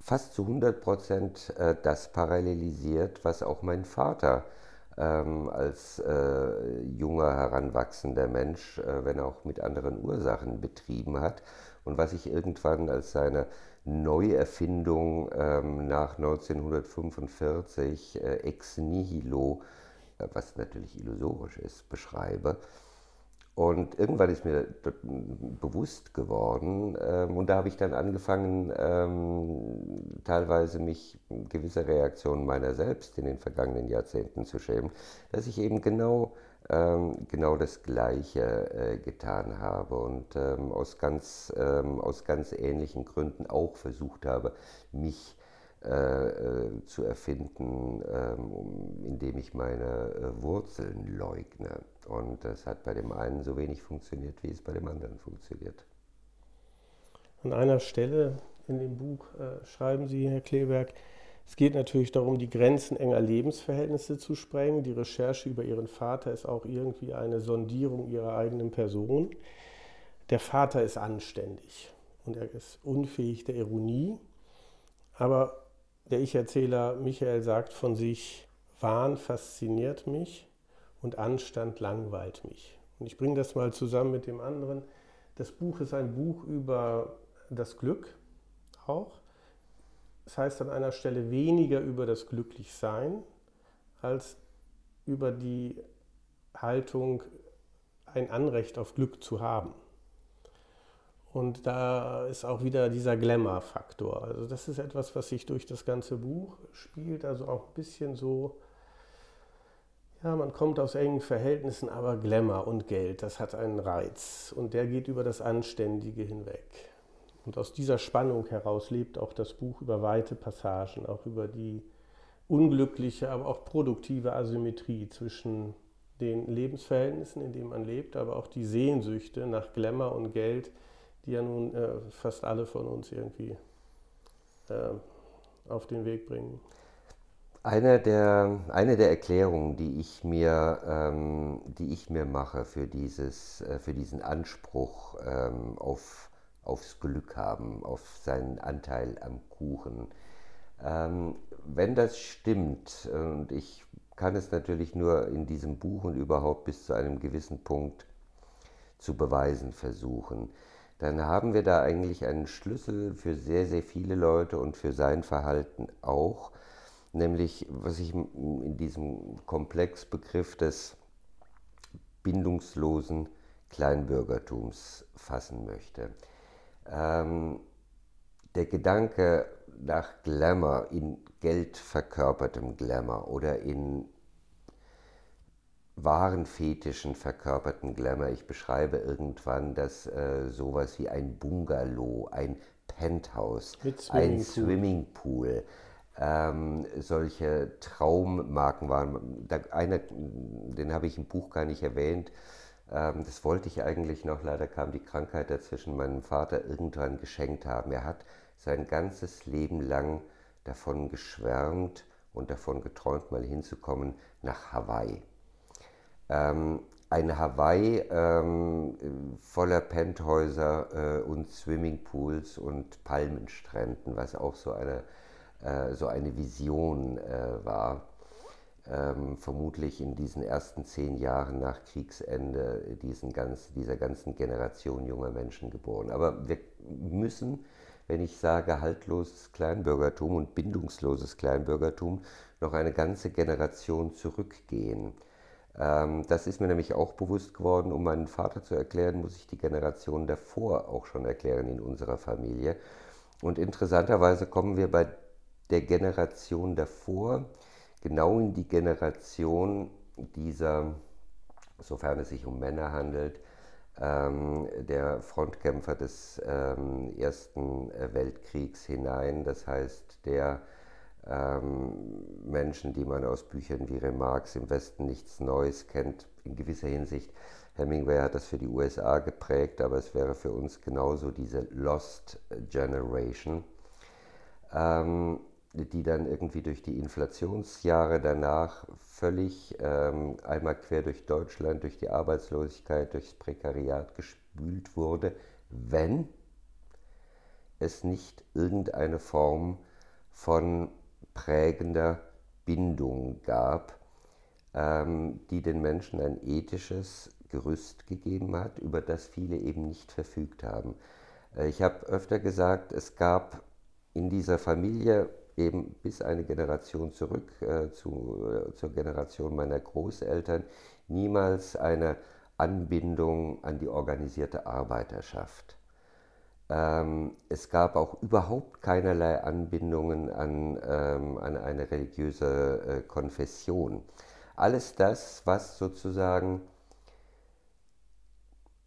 fast 0.00 0.34
zu 0.34 0.42
100 0.42 0.80
Prozent 0.80 1.54
äh, 1.58 1.76
das 1.82 2.12
parallelisiert, 2.12 3.24
was 3.24 3.42
auch 3.42 3.62
mein 3.62 3.84
Vater 3.84 4.44
ähm, 4.98 5.48
als 5.48 5.98
äh, 6.00 6.82
junger, 6.82 7.34
heranwachsender 7.36 8.28
Mensch, 8.28 8.78
äh, 8.78 9.04
wenn 9.04 9.20
auch 9.20 9.44
mit 9.44 9.60
anderen 9.60 10.02
Ursachen 10.04 10.60
betrieben 10.60 11.20
hat 11.20 11.42
und 11.84 11.98
was 11.98 12.12
ich 12.12 12.26
irgendwann 12.26 12.90
als 12.90 13.12
seine 13.12 13.46
Neuerfindung 13.84 15.30
ähm, 15.34 15.88
nach 15.88 16.18
1945 16.18 18.22
äh, 18.22 18.36
ex 18.42 18.78
nihilo, 18.78 19.62
äh, 20.18 20.28
was 20.32 20.56
natürlich 20.56 20.98
illusorisch 21.00 21.58
ist, 21.58 21.88
beschreibe. 21.88 22.58
Und 23.62 23.96
irgendwann 23.96 24.28
ist 24.30 24.44
mir 24.44 24.66
bewusst 25.60 26.14
geworden, 26.14 26.96
ähm, 27.00 27.36
und 27.36 27.46
da 27.48 27.54
habe 27.54 27.68
ich 27.68 27.76
dann 27.76 27.94
angefangen, 27.94 28.72
ähm, 28.76 30.20
teilweise 30.24 30.80
mich 30.80 31.20
gewisse 31.48 31.86
Reaktionen 31.86 32.44
meiner 32.44 32.74
selbst 32.74 33.16
in 33.18 33.26
den 33.26 33.38
vergangenen 33.38 33.86
Jahrzehnten 33.86 34.46
zu 34.46 34.58
schämen, 34.58 34.90
dass 35.30 35.46
ich 35.46 35.60
eben 35.60 35.80
genau, 35.80 36.32
ähm, 36.70 37.18
genau 37.30 37.56
das 37.56 37.84
Gleiche 37.84 38.72
äh, 38.74 38.98
getan 38.98 39.60
habe 39.60 39.94
und 39.94 40.34
ähm, 40.34 40.72
aus, 40.72 40.98
ganz, 40.98 41.52
ähm, 41.56 42.00
aus 42.00 42.24
ganz 42.24 42.52
ähnlichen 42.52 43.04
Gründen 43.04 43.46
auch 43.46 43.76
versucht 43.76 44.26
habe, 44.26 44.54
mich 44.90 45.36
äh, 45.84 46.28
äh, 46.28 46.86
zu 46.86 47.02
erfinden, 47.02 48.02
ähm, 48.06 49.04
indem 49.04 49.38
ich 49.38 49.52
meine 49.52 50.14
äh, 50.14 50.42
Wurzeln 50.42 51.06
leugne. 51.16 51.80
Und 52.06 52.44
das 52.44 52.66
hat 52.66 52.84
bei 52.84 52.94
dem 52.94 53.10
einen 53.10 53.42
so 53.42 53.56
wenig 53.56 53.82
funktioniert, 53.82 54.42
wie 54.42 54.50
es 54.50 54.62
bei 54.62 54.72
dem 54.72 54.86
anderen 54.86 55.18
funktioniert. 55.18 55.84
An 57.42 57.52
einer 57.52 57.80
Stelle 57.80 58.38
in 58.68 58.78
dem 58.78 58.96
Buch 58.96 59.26
äh, 59.34 59.64
schreiben 59.66 60.06
Sie, 60.06 60.28
Herr 60.28 60.40
Kleberg, 60.40 60.92
es 61.46 61.56
geht 61.56 61.74
natürlich 61.74 62.12
darum, 62.12 62.38
die 62.38 62.48
Grenzen 62.48 62.96
enger 62.96 63.20
Lebensverhältnisse 63.20 64.18
zu 64.18 64.34
sprengen. 64.36 64.84
Die 64.84 64.92
Recherche 64.92 65.48
über 65.48 65.64
Ihren 65.64 65.88
Vater 65.88 66.32
ist 66.32 66.46
auch 66.46 66.64
irgendwie 66.64 67.14
eine 67.14 67.40
Sondierung 67.40 68.08
Ihrer 68.08 68.36
eigenen 68.36 68.70
Person. 68.70 69.30
Der 70.30 70.38
Vater 70.38 70.82
ist 70.82 70.96
anständig 70.96 71.90
und 72.24 72.36
er 72.36 72.54
ist 72.54 72.78
unfähig 72.84 73.44
der 73.44 73.56
Ironie. 73.56 74.18
Aber 75.14 75.61
der 76.12 76.20
Ich-Erzähler 76.20 76.94
Michael 76.96 77.42
sagt 77.42 77.72
von 77.72 77.96
sich, 77.96 78.46
Wahn 78.80 79.16
fasziniert 79.16 80.06
mich 80.06 80.46
und 81.00 81.18
Anstand 81.18 81.80
langweilt 81.80 82.44
mich. 82.44 82.78
Und 82.98 83.06
ich 83.06 83.16
bringe 83.16 83.34
das 83.34 83.54
mal 83.54 83.72
zusammen 83.72 84.10
mit 84.10 84.26
dem 84.26 84.40
anderen. 84.40 84.82
Das 85.36 85.50
Buch 85.50 85.80
ist 85.80 85.94
ein 85.94 86.14
Buch 86.14 86.44
über 86.44 87.16
das 87.48 87.78
Glück 87.78 88.14
auch. 88.86 89.20
Das 90.26 90.36
heißt 90.36 90.60
an 90.60 90.68
einer 90.68 90.92
Stelle 90.92 91.30
weniger 91.30 91.80
über 91.80 92.04
das 92.04 92.26
Glücklichsein 92.26 93.22
als 94.02 94.36
über 95.06 95.32
die 95.32 95.82
Haltung, 96.54 97.22
ein 98.04 98.30
Anrecht 98.30 98.76
auf 98.76 98.94
Glück 98.94 99.24
zu 99.24 99.40
haben. 99.40 99.72
Und 101.32 101.66
da 101.66 102.26
ist 102.26 102.44
auch 102.44 102.62
wieder 102.62 102.90
dieser 102.90 103.16
Glamour-Faktor. 103.16 104.24
Also 104.24 104.46
das 104.46 104.68
ist 104.68 104.78
etwas, 104.78 105.16
was 105.16 105.28
sich 105.28 105.46
durch 105.46 105.64
das 105.64 105.84
ganze 105.84 106.16
Buch 106.18 106.58
spielt, 106.72 107.24
also 107.24 107.48
auch 107.48 107.68
ein 107.68 107.74
bisschen 107.74 108.16
so 108.16 108.58
ja, 110.22 110.36
man 110.36 110.52
kommt 110.52 110.78
aus 110.78 110.94
engen 110.94 111.20
Verhältnissen, 111.20 111.88
aber 111.88 112.16
Glamour 112.16 112.68
und 112.68 112.86
Geld, 112.86 113.22
das 113.22 113.40
hat 113.40 113.54
einen 113.54 113.80
Reiz 113.80 114.54
und 114.56 114.72
der 114.72 114.86
geht 114.86 115.08
über 115.08 115.24
das 115.24 115.40
Anständige 115.40 116.22
hinweg. 116.22 116.92
Und 117.44 117.58
aus 117.58 117.72
dieser 117.72 117.98
Spannung 117.98 118.46
heraus 118.46 118.90
lebt 118.90 119.18
auch 119.18 119.32
das 119.32 119.52
Buch 119.52 119.82
über 119.82 120.00
weite 120.00 120.36
Passagen, 120.36 121.06
auch 121.06 121.26
über 121.26 121.48
die 121.48 121.82
unglückliche, 122.46 123.30
aber 123.30 123.46
auch 123.46 123.64
produktive 123.64 124.32
Asymmetrie 124.32 125.08
zwischen 125.08 125.74
den 126.20 126.46
Lebensverhältnissen, 126.46 127.42
in 127.42 127.52
denen 127.52 127.70
man 127.70 127.84
lebt, 127.84 128.14
aber 128.14 128.36
auch 128.36 128.46
die 128.46 128.64
Sehnsüchte 128.64 129.48
nach 129.48 129.72
Glamour 129.72 130.14
und 130.14 130.32
Geld, 130.32 130.70
die 131.24 131.32
ja 131.32 131.42
nun 131.42 131.74
äh, 131.74 132.10
fast 132.10 132.44
alle 132.44 132.66
von 132.66 132.86
uns 132.86 133.12
irgendwie 133.12 133.56
äh, 134.68 134.90
auf 135.68 135.86
den 135.86 136.04
Weg 136.04 136.26
bringen. 136.26 136.60
Eine 137.64 138.00
der, 138.00 138.58
eine 138.68 138.96
der 138.96 139.10
Erklärungen, 139.10 139.76
die 139.76 140.00
ich, 140.00 140.24
mir, 140.24 140.80
ähm, 140.84 141.60
die 141.66 141.92
ich 141.92 142.10
mir 142.10 142.24
mache 142.24 142.64
für, 142.64 142.88
dieses, 142.88 143.60
äh, 143.60 143.78
für 143.78 143.94
diesen 143.94 144.20
Anspruch 144.20 145.16
ähm, 145.24 145.78
auf, 145.78 146.30
aufs 146.64 146.98
Glück 146.98 147.36
haben, 147.36 147.84
auf 147.84 148.00
seinen 148.24 148.58
Anteil 148.58 149.16
am 149.20 149.40
Kuchen, 149.48 150.08
ähm, 150.84 151.36
wenn 151.64 151.94
das 151.94 152.18
stimmt, 152.18 153.08
und 153.12 153.52
ich 153.52 153.84
kann 154.16 154.34
es 154.34 154.50
natürlich 154.50 154.96
nur 154.96 155.28
in 155.28 155.46
diesem 155.46 155.78
Buch 155.78 156.02
und 156.02 156.16
überhaupt 156.16 156.64
bis 156.64 156.86
zu 156.86 156.92
einem 156.92 157.20
gewissen 157.20 157.62
Punkt 157.62 158.04
zu 158.98 159.16
beweisen 159.16 159.72
versuchen, 159.72 160.50
dann 161.02 161.22
haben 161.22 161.52
wir 161.52 161.64
da 161.64 161.82
eigentlich 161.82 162.24
einen 162.24 162.46
Schlüssel 162.46 163.14
für 163.14 163.34
sehr, 163.34 163.66
sehr 163.66 163.82
viele 163.82 164.14
Leute 164.14 164.58
und 164.58 164.76
für 164.76 164.92
sein 164.92 165.24
Verhalten 165.24 165.88
auch, 166.00 166.52
nämlich 167.12 167.66
was 167.68 167.98
ich 167.98 168.14
in 168.14 168.76
diesem 168.76 169.44
Komplexbegriff 169.44 170.56
des 170.56 170.96
bindungslosen 172.22 173.28
Kleinbürgertums 173.68 175.04
fassen 175.16 175.66
möchte. 175.66 176.10
Ähm, 176.86 177.58
der 178.54 178.66
Gedanke 178.66 179.46
nach 179.80 180.22
Glamour, 180.22 180.86
in 180.92 181.18
Geld 181.40 181.78
verkörpertem 181.78 182.76
Glamour 182.76 183.26
oder 183.26 183.58
in 183.58 184.04
wahren 186.02 186.46
Fetischen 186.46 187.14
verkörperten 187.14 187.94
Glamour. 187.94 188.28
Ich 188.30 188.46
beschreibe 188.46 188.98
irgendwann, 188.98 189.74
dass 189.74 190.06
äh, 190.06 190.50
sowas 190.50 190.98
wie 190.98 191.08
ein 191.08 191.38
Bungalow, 191.38 192.28
ein 192.32 192.56
Penthouse, 192.86 193.78
ein 194.10 194.40
Swimmingpool, 194.40 195.64
ähm, 196.18 196.86
solche 196.98 197.78
Traummarken 197.80 198.88
waren. 198.88 199.46
Da, 199.48 199.60
einer, 199.70 199.98
den 199.98 200.92
habe 200.92 201.06
ich 201.06 201.16
im 201.18 201.24
Buch 201.24 201.50
gar 201.50 201.64
nicht 201.64 201.82
erwähnt. 201.82 202.32
Ähm, 202.90 203.24
das 203.24 203.44
wollte 203.44 203.68
ich 203.68 203.82
eigentlich 203.82 204.24
noch. 204.24 204.42
Leider 204.42 204.66
kam 204.66 204.92
die 204.92 205.00
Krankheit 205.00 205.50
dazwischen. 205.50 205.96
Meinem 205.96 206.22
Vater 206.22 206.64
irgendwann 206.64 207.18
geschenkt 207.18 207.64
haben. 207.64 207.92
Er 207.92 208.04
hat 208.04 208.24
sein 208.56 208.86
ganzes 208.86 209.46
Leben 209.46 209.80
lang 209.80 210.20
davon 210.64 211.08
geschwärmt 211.08 212.04
und 212.32 212.50
davon 212.50 212.82
geträumt, 212.82 213.30
mal 213.32 213.42
hinzukommen 213.42 214.14
nach 214.42 214.72
Hawaii. 214.72 215.22
Ähm, 216.32 216.80
ein 217.10 217.38
Hawaii 217.38 217.98
ähm, 218.10 218.96
voller 219.40 219.82
Penthäuser 219.82 221.18
äh, 221.18 221.22
und 221.22 221.50
Swimmingpools 221.50 222.56
und 222.56 223.04
Palmenstränden, 223.04 224.16
was 224.16 224.34
auch 224.34 224.54
so 224.54 224.72
eine, 224.72 225.02
äh, 225.62 225.92
so 225.92 226.06
eine 226.06 226.34
Vision 226.38 227.18
äh, 227.18 227.64
war. 227.64 228.06
Ähm, 228.90 229.36
vermutlich 229.36 230.00
in 230.00 230.16
diesen 230.16 230.42
ersten 230.42 230.86
zehn 230.86 231.16
Jahren 231.18 231.60
nach 231.60 231.84
Kriegsende 231.84 232.96
diesen 233.02 233.32
ganz, 233.32 233.72
dieser 233.74 233.96
ganzen 233.96 234.34
Generation 234.34 235.06
junger 235.06 235.30
Menschen 235.30 235.70
geboren. 235.70 236.10
Aber 236.10 236.48
wir 236.48 236.58
müssen, 236.88 237.64
wenn 238.08 238.22
ich 238.22 238.38
sage 238.38 238.80
haltloses 238.80 239.52
Kleinbürgertum 239.52 240.34
und 240.34 240.54
bindungsloses 240.54 241.36
Kleinbürgertum, 241.36 242.22
noch 242.60 242.72
eine 242.72 242.92
ganze 242.92 243.30
Generation 243.30 244.14
zurückgehen. 244.14 245.12
Ähm, 245.78 246.26
das 246.28 246.46
ist 246.46 246.60
mir 246.60 246.68
nämlich 246.68 246.94
auch 246.94 247.12
bewusst 247.12 247.54
geworden. 247.54 247.92
Um 247.92 248.04
meinen 248.04 248.26
Vater 248.26 248.62
zu 248.62 248.74
erklären, 248.74 249.20
muss 249.20 249.36
ich 249.36 249.46
die 249.46 249.58
Generation 249.58 250.26
davor 250.26 250.88
auch 250.88 251.06
schon 251.06 251.24
erklären 251.24 251.68
in 251.68 251.80
unserer 251.80 252.18
Familie. 252.18 252.76
Und 253.42 253.58
interessanterweise 253.58 254.46
kommen 254.46 254.76
wir 254.76 254.90
bei 254.90 255.06
der 255.70 255.82
Generation 255.82 256.76
davor 256.76 257.46
genau 258.02 258.38
in 258.38 258.52
die 258.52 258.68
Generation 258.68 259.90
dieser, 260.16 260.94
sofern 261.80 262.18
es 262.20 262.28
sich 262.28 262.46
um 262.46 262.58
Männer 262.58 262.92
handelt, 262.92 263.40
ähm, 264.00 264.68
der 264.76 265.20
Frontkämpfer 265.22 265.94
des 265.94 266.40
ähm, 266.46 267.14
Ersten 267.18 267.90
Weltkriegs 268.12 268.84
hinein. 268.84 269.44
Das 269.44 269.66
heißt, 269.66 270.26
der 270.26 270.62
ähm, 271.26 271.92
Menschen, 272.44 272.92
die 272.92 273.04
man 273.04 273.24
aus 273.24 273.44
Büchern 273.44 273.88
wie 273.88 273.98
Remarques 273.98 274.56
im 274.56 274.68
Westen 274.70 275.06
nichts 275.06 275.40
Neues 275.40 275.86
kennt, 275.86 276.26
in 276.44 276.56
gewisser 276.56 276.88
Hinsicht. 276.88 277.32
Hemingway 277.74 278.18
hat 278.18 278.34
das 278.34 278.46
für 278.46 278.58
die 278.58 278.68
USA 278.68 279.18
geprägt, 279.20 279.80
aber 279.80 279.96
es 279.96 280.14
wäre 280.14 280.34
für 280.34 280.52
uns 280.52 280.80
genauso 280.80 281.30
diese 281.30 281.66
Lost 281.70 282.38
Generation, 282.70 283.64
ähm, 284.74 285.40
die 285.72 286.02
dann 286.02 286.26
irgendwie 286.26 286.60
durch 286.60 286.82
die 286.82 286.98
Inflationsjahre 286.98 288.20
danach 288.20 288.84
völlig 288.98 289.74
ähm, 289.80 290.36
einmal 290.44 290.74
quer 290.74 291.02
durch 291.02 291.24
Deutschland, 291.24 291.82
durch 291.82 291.96
die 291.96 292.10
Arbeitslosigkeit, 292.10 293.14
durchs 293.14 293.32
Prekariat 293.32 294.14
gespült 294.16 294.94
wurde, 294.96 295.34
wenn 295.70 296.28
es 297.78 298.04
nicht 298.04 298.44
irgendeine 298.52 299.18
Form 299.18 299.78
von 300.30 300.90
prägender 301.34 302.20
Bindung 302.64 303.40
gab, 303.44 303.98
ähm, 304.74 305.40
die 305.50 305.62
den 305.62 305.80
Menschen 305.80 306.20
ein 306.20 306.38
ethisches 306.46 307.30
Gerüst 307.48 308.06
gegeben 308.06 308.56
hat, 308.56 308.78
über 308.78 309.00
das 309.00 309.26
viele 309.26 309.56
eben 309.56 309.88
nicht 309.88 310.12
verfügt 310.12 310.64
haben. 310.64 310.94
Äh, 311.56 311.68
ich 311.68 311.82
habe 311.82 312.06
öfter 312.06 312.38
gesagt, 312.38 312.92
es 312.92 313.16
gab 313.16 313.62
in 314.14 314.30
dieser 314.30 314.58
Familie 314.58 315.28
eben 315.56 315.94
bis 316.02 316.22
eine 316.22 316.44
Generation 316.44 317.12
zurück 317.12 317.50
äh, 317.60 317.90
zu, 317.90 318.48
äh, 318.50 318.74
zur 318.74 318.90
Generation 318.94 319.54
meiner 319.54 319.80
Großeltern 319.80 320.64
niemals 321.08 321.76
eine 321.76 322.16
Anbindung 322.56 323.62
an 323.64 323.78
die 323.78 323.88
organisierte 323.88 324.66
Arbeiterschaft. 324.66 325.76
Ähm, 326.72 327.36
es 327.50 327.68
gab 327.68 327.96
auch 327.96 328.22
überhaupt 328.22 328.80
keinerlei 328.80 329.42
Anbindungen 329.42 330.30
an, 330.30 330.80
ähm, 330.88 331.36
an 331.36 331.58
eine 331.58 331.90
religiöse 331.90 332.80
äh, 332.86 333.02
Konfession. 333.02 334.02
Alles 334.56 334.94
das, 334.94 335.42
was 335.44 335.76
sozusagen 335.76 336.62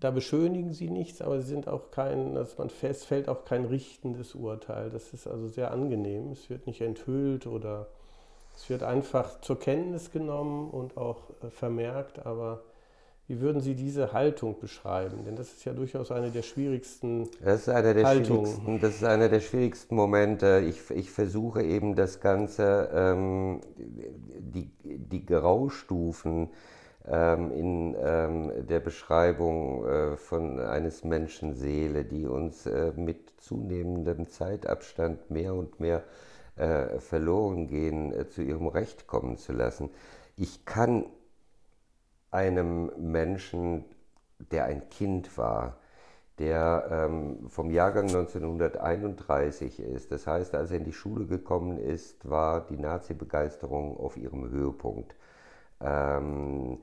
da 0.00 0.10
beschönigen 0.10 0.72
sie 0.72 0.90
nichts, 0.90 1.22
aber 1.22 1.40
sie 1.40 1.48
sind 1.48 1.68
auch 1.68 1.90
kein, 1.90 2.34
dass 2.34 2.58
man 2.58 2.68
festfällt, 2.68 3.28
auch 3.28 3.44
kein 3.44 3.64
richtendes 3.64 4.34
Urteil. 4.34 4.90
Das 4.90 5.12
ist 5.14 5.26
also 5.26 5.48
sehr 5.48 5.70
angenehm. 5.70 6.32
Es 6.32 6.50
wird 6.50 6.66
nicht 6.66 6.80
enthüllt 6.80 7.46
oder 7.46 7.86
es 8.54 8.68
wird 8.68 8.82
einfach 8.82 9.40
zur 9.40 9.58
Kenntnis 9.58 10.10
genommen 10.10 10.70
und 10.70 10.96
auch 10.96 11.30
äh, 11.42 11.50
vermerkt, 11.50 12.24
aber 12.26 12.62
wie 13.26 13.40
würden 13.40 13.60
Sie 13.60 13.74
diese 13.74 14.12
Haltung 14.12 14.58
beschreiben? 14.60 15.24
Denn 15.24 15.34
das 15.34 15.48
ist 15.52 15.64
ja 15.64 15.72
durchaus 15.72 16.10
eine 16.10 16.30
der 16.30 16.42
schwierigsten 16.42 17.28
das 17.42 17.62
ist 17.62 17.68
einer 17.70 17.94
der 17.94 18.04
Haltungen. 18.04 18.46
Schwierigsten, 18.46 18.80
das 18.80 18.94
ist 18.96 19.04
einer 19.04 19.28
der 19.30 19.40
schwierigsten 19.40 19.94
Momente. 19.94 20.62
Ich, 20.68 20.90
ich 20.90 21.10
versuche 21.10 21.62
eben 21.62 21.94
das 21.94 22.20
Ganze, 22.20 22.90
ähm, 22.92 23.60
die, 23.76 24.70
die 24.84 25.24
Graustufen 25.24 26.50
ähm, 27.06 27.50
in 27.50 27.96
ähm, 27.98 28.52
der 28.66 28.80
Beschreibung 28.80 29.86
äh, 29.86 30.16
von 30.16 30.58
eines 30.60 31.02
Menschen 31.02 31.54
Seele, 31.54 32.04
die 32.04 32.26
uns 32.26 32.66
äh, 32.66 32.92
mit 32.94 33.32
zunehmendem 33.40 34.28
Zeitabstand 34.28 35.30
mehr 35.30 35.54
und 35.54 35.80
mehr 35.80 36.02
äh, 36.56 36.98
verloren 37.00 37.68
gehen, 37.68 38.12
äh, 38.12 38.28
zu 38.28 38.42
ihrem 38.42 38.66
Recht 38.66 39.06
kommen 39.06 39.38
zu 39.38 39.52
lassen. 39.52 39.90
Ich 40.36 40.64
kann 40.66 41.06
einem 42.34 42.90
Menschen, 42.98 43.84
der 44.38 44.64
ein 44.64 44.88
Kind 44.90 45.38
war, 45.38 45.78
der 46.38 46.88
ähm, 46.90 47.48
vom 47.48 47.70
Jahrgang 47.70 48.08
1931 48.08 49.80
ist. 49.80 50.10
Das 50.10 50.26
heißt, 50.26 50.54
als 50.54 50.72
er 50.72 50.78
in 50.78 50.84
die 50.84 50.92
Schule 50.92 51.26
gekommen 51.26 51.78
ist, 51.78 52.28
war 52.28 52.66
die 52.66 52.76
Nazi-Begeisterung 52.76 53.96
auf 53.96 54.16
ihrem 54.16 54.50
Höhepunkt. 54.50 55.14
Ähm, 55.80 56.78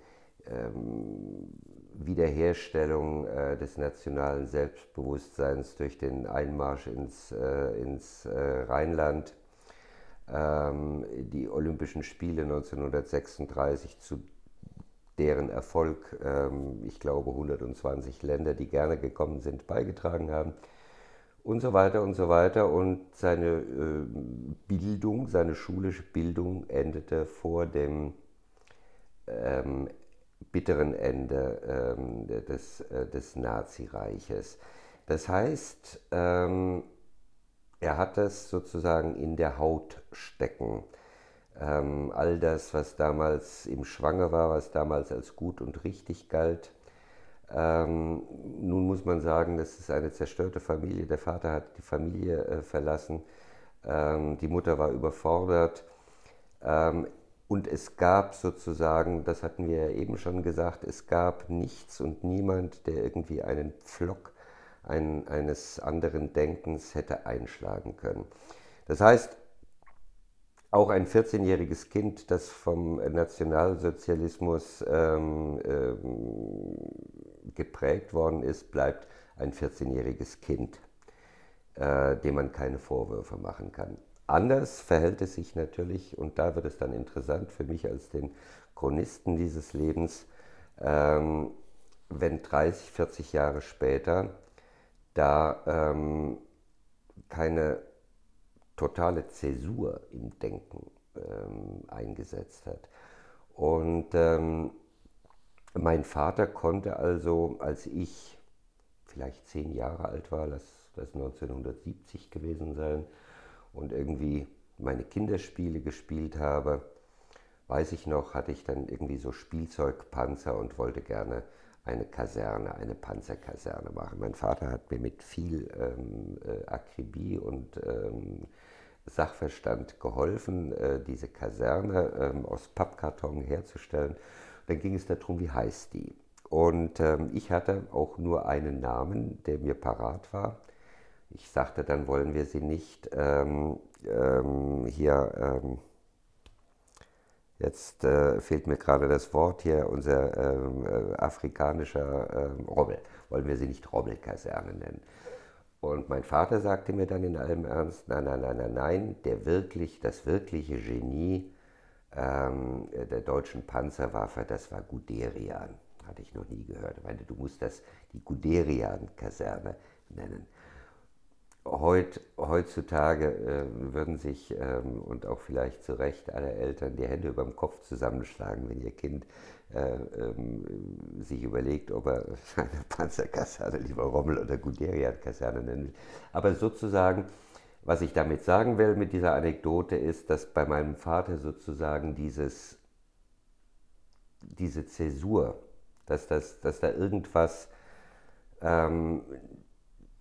ähm, 0.48 1.50
Wiederherstellung 1.93 3.27
äh, 3.27 3.58
des 3.58 3.77
nationalen 3.77 4.48
Selbstbewusstseins 4.48 5.75
durch 5.75 5.98
den 5.98 6.25
Einmarsch 6.25 6.88
ins, 6.88 7.31
äh, 7.31 7.81
ins 7.81 8.25
äh, 8.25 8.63
Rheinland, 8.63 9.36
ähm, 10.34 11.05
die 11.12 11.50
Olympischen 11.50 12.03
Spiele 12.03 12.43
1936 12.43 14.00
zu 14.00 14.24
deren 15.21 15.51
Erfolg, 15.51 16.17
ähm, 16.25 16.81
ich 16.87 16.99
glaube, 16.99 17.29
120 17.29 18.23
Länder, 18.23 18.55
die 18.55 18.65
gerne 18.65 18.97
gekommen 18.97 19.39
sind, 19.41 19.67
beigetragen 19.67 20.31
haben 20.31 20.55
und 21.43 21.61
so 21.61 21.73
weiter 21.73 22.01
und 22.01 22.15
so 22.15 22.27
weiter. 22.27 22.67
Und 22.71 23.15
seine 23.15 23.59
äh, 23.59 24.05
Bildung, 24.67 25.27
seine 25.27 25.53
schulische 25.53 26.01
Bildung 26.01 26.67
endete 26.69 27.27
vor 27.27 27.67
dem 27.67 28.13
ähm, 29.27 29.89
bitteren 30.51 30.95
Ende 30.95 31.95
ähm, 31.95 32.25
des, 32.25 32.81
äh, 32.81 33.05
des 33.05 33.35
Nazireiches. 33.35 34.57
Das 35.05 35.29
heißt, 35.29 36.00
ähm, 36.09 36.83
er 37.79 37.98
hat 37.98 38.17
das 38.17 38.50
sozusagen 38.50 39.15
in 39.15 39.35
der 39.35 39.59
Haut 39.59 40.01
stecken. 40.11 40.83
Ähm, 41.59 42.11
all 42.16 42.40
das, 42.40 42.74
was 42.74 42.96
damals 42.96 43.66
im 43.66 43.83
Schwange 43.83 44.31
war, 44.31 44.50
was 44.50 44.72
damals 44.72 45.11
als 45.11 45.35
gut 45.35 45.61
und 45.61 45.83
richtig 45.83 46.29
galt. 46.29 46.72
Ähm, 47.53 48.24
nun 48.61 48.87
muss 48.87 49.05
man 49.05 49.20
sagen, 49.20 49.57
das 49.57 49.77
ist 49.79 49.92
eine 49.92 50.11
zerstörte 50.11 50.59
Familie. 50.59 51.05
Der 51.05 51.18
Vater 51.18 51.51
hat 51.51 51.77
die 51.77 51.81
Familie 51.81 52.46
äh, 52.46 52.61
verlassen, 52.61 53.24
ähm, 53.85 54.37
die 54.37 54.48
Mutter 54.48 54.79
war 54.79 54.90
überfordert. 54.92 55.83
Ähm, 56.64 57.07
und 57.48 57.68
es 57.68 57.98
gab 57.98 58.33
sozusagen, 58.33 59.25
das 59.25 59.44
hatten 59.44 59.68
wir 59.68 59.87
ja 59.87 59.90
eben 59.90 60.18
schon 60.18 60.42
gesagt, 60.42 60.85
es 60.85 61.07
gab 61.07 61.50
nichts 61.50 62.00
und 62.00 62.24
niemand, 62.24 62.87
der 62.87 63.03
irgendwie 63.03 63.44
einen 63.44 63.74
Pflock 63.83 64.31
ein, 64.83 65.27
eines 65.27 65.79
anderen 65.79 66.31
Denkens 66.31 66.96
hätte 66.96 67.25
einschlagen 67.25 67.98
können. 67.98 68.25
Das 68.87 69.01
heißt, 69.01 69.37
auch 70.72 70.90
ein 70.90 71.05
14-jähriges 71.05 71.90
Kind, 71.90 72.31
das 72.31 72.48
vom 72.50 72.96
Nationalsozialismus 72.96 74.84
ähm, 74.88 75.60
ähm, 75.66 76.77
geprägt 77.53 78.14
worden 78.14 78.42
ist, 78.42 78.72
bleibt 78.72 79.05
ein 79.36 79.51
14-jähriges 79.51 80.40
Kind, 80.40 80.79
äh, 81.75 82.16
dem 82.16 82.36
man 82.36 82.53
keine 82.53 82.79
Vorwürfe 82.79 83.36
machen 83.36 83.74
kann. 83.74 83.98
Anders 84.27 84.79
verhält 84.79 85.22
es 85.22 85.36
sich 85.36 85.55
natürlich, 85.55 86.18
und 86.18 86.40
da 86.40 86.55
wird 86.55 86.66
es 86.66 86.77
dann 86.77 86.94
interessant 86.94 87.51
für 87.51 87.66
mich 87.66 87.86
als 87.86 88.10
den 88.10 88.34
Chronisten 88.74 89.36
dieses 89.36 89.74
Lebens, 89.74 90.25
ähm, 90.79 91.51
wenn 92.07 92.42
30, 92.42 92.92
40 92.92 93.34
Jahre 93.34 93.62
später 93.62 94.29
da 95.14 95.92
ähm, 95.92 96.38
keine 97.27 97.90
totale 98.81 99.27
Zäsur 99.27 100.01
im 100.11 100.39
Denken 100.39 100.89
ähm, 101.15 101.83
eingesetzt 101.87 102.65
hat. 102.65 102.89
Und 103.53 104.07
ähm, 104.13 104.72
mein 105.75 106.03
Vater 106.03 106.48
konnte 106.48 106.98
also, 106.98 107.57
als 107.59 107.85
ich 107.85 108.39
vielleicht 109.05 109.48
zehn 109.48 109.72
Jahre 109.75 110.05
alt 110.05 110.31
war, 110.31 110.48
lass 110.48 110.63
das 110.96 111.13
1970 111.13 112.31
gewesen 112.31 112.74
sein, 112.74 113.05
und 113.74 113.94
irgendwie 113.94 114.48
meine 114.79 115.03
Kinderspiele 115.03 115.79
gespielt 115.79 116.39
habe, 116.39 116.81
weiß 117.67 117.91
ich 117.94 118.07
noch, 118.07 118.33
hatte 118.33 118.51
ich 118.51 118.63
dann 118.63 118.87
irgendwie 118.87 119.17
so 119.17 119.31
Spielzeugpanzer 119.31 120.57
und 120.57 120.77
wollte 120.77 121.01
gerne 121.01 121.44
eine 121.85 122.05
Kaserne, 122.05 122.75
eine 122.75 122.96
Panzerkaserne 122.96 123.91
machen. 123.91 124.20
Mein 124.20 124.33
Vater 124.35 124.70
hat 124.72 124.91
mir 124.91 125.00
mit 125.00 125.24
viel 125.24 125.70
ähm, 125.79 126.37
äh, 126.44 126.65
Akribie 126.67 127.37
und 127.37 127.77
ähm, 127.85 128.48
Sachverstand 129.05 130.00
geholfen, 130.00 130.72
äh, 130.74 131.00
diese 131.00 131.27
Kaserne 131.27 132.14
ähm, 132.20 132.46
aus 132.46 132.68
Pappkarton 132.68 133.42
herzustellen. 133.42 134.16
Dann 134.68 134.79
ging 134.79 134.96
es 134.96 135.05
darum, 135.05 135.40
wie 135.40 135.50
heißt 135.50 135.94
die? 135.94 136.16
Und 136.50 137.00
ähm, 137.00 137.29
ich 137.33 137.51
hatte 137.51 137.87
auch 137.92 138.18
nur 138.18 138.46
einen 138.46 138.79
Namen, 138.81 139.42
der 139.46 139.57
mir 139.57 139.74
parat 139.74 140.31
war. 140.33 140.57
Ich 141.29 141.50
sagte, 141.50 141.83
dann 141.83 142.07
wollen 142.07 142.33
wir 142.33 142.46
sie 142.46 142.61
nicht 142.61 143.09
ähm, 143.14 143.79
ähm 144.05 144.85
hier, 144.85 145.61
ähm, 145.64 145.77
jetzt 147.57 148.03
äh, 148.03 148.42
fehlt 148.42 148.68
mir 148.68 148.77
gerade 148.77 149.07
das 149.07 149.33
Wort 149.33 149.61
hier, 149.61 149.90
unser 149.90 150.37
ähm, 150.37 150.85
äh, 150.85 151.16
afrikanischer 151.16 152.51
Rommel, 152.68 153.00
wollen 153.29 153.48
wir 153.48 153.55
sie 153.55 153.68
nicht 153.68 153.92
Rommelkaserne 153.92 154.74
nennen. 154.74 155.01
Und 155.81 156.09
mein 156.09 156.24
Vater 156.24 156.61
sagte 156.61 156.94
mir 156.94 157.07
dann 157.07 157.24
in 157.24 157.35
allem 157.35 157.65
Ernst, 157.65 158.07
nein, 158.07 158.25
nein, 158.25 158.41
nein, 158.41 158.57
nein, 158.57 158.74
nein, 158.74 159.15
der 159.25 159.46
wirklich, 159.46 160.00
das 160.00 160.27
wirkliche 160.27 160.77
Genie 160.77 161.51
ähm, 162.15 162.87
der 162.94 163.22
deutschen 163.22 163.65
Panzerwaffe, 163.65 164.46
das 164.48 164.72
war 164.72 164.81
Guderian. 164.81 165.74
Hatte 166.05 166.22
ich 166.22 166.35
noch 166.35 166.48
nie 166.50 166.63
gehört. 166.65 166.98
Ich 166.98 167.03
meinte, 167.03 167.24
du 167.24 167.33
musst 167.33 167.63
das 167.63 167.81
die 168.13 168.24
Guderian-Kaserne 168.24 169.75
nennen. 170.09 170.46
Heut, 171.65 172.20
heutzutage 172.37 173.33
äh, 173.33 173.94
würden 173.94 174.17
sich 174.17 174.51
ähm, 174.51 175.01
und 175.01 175.25
auch 175.25 175.39
vielleicht 175.39 175.83
zu 175.83 175.94
Recht 175.94 176.31
alle 176.31 176.53
Eltern 176.53 176.96
die 176.96 177.07
Hände 177.07 177.29
über 177.29 177.44
dem 177.44 177.55
Kopf 177.55 177.81
zusammenschlagen, 177.81 178.70
wenn 178.70 178.81
ihr 178.81 178.91
Kind 178.91 179.25
äh, 179.74 179.94
ähm, 180.20 180.66
sich 181.22 181.44
überlegt, 181.44 181.92
ob 181.92 182.07
er 182.07 182.25
eine 182.57 182.84
Panzerkaserne 182.90 183.77
lieber 183.77 184.03
Rommel 184.03 184.38
oder 184.38 184.57
Guderian-Kaserne 184.57 185.62
nennen 185.62 185.86
will. 185.86 185.94
Aber 186.34 186.55
sozusagen, 186.55 187.25
was 187.84 188.01
ich 188.01 188.12
damit 188.12 188.44
sagen 188.44 188.77
will 188.77 188.96
mit 188.96 189.14
dieser 189.14 189.34
Anekdote 189.34 189.96
ist, 189.96 190.29
dass 190.29 190.46
bei 190.46 190.66
meinem 190.66 190.96
Vater 190.96 191.38
sozusagen 191.38 192.16
dieses, 192.16 192.77
diese 194.42 194.86
Zäsur, 194.86 195.57
dass, 196.05 196.27
das, 196.27 196.60
dass 196.60 196.79
da 196.79 196.92
irgendwas, 196.92 197.70
ähm, 198.62 199.22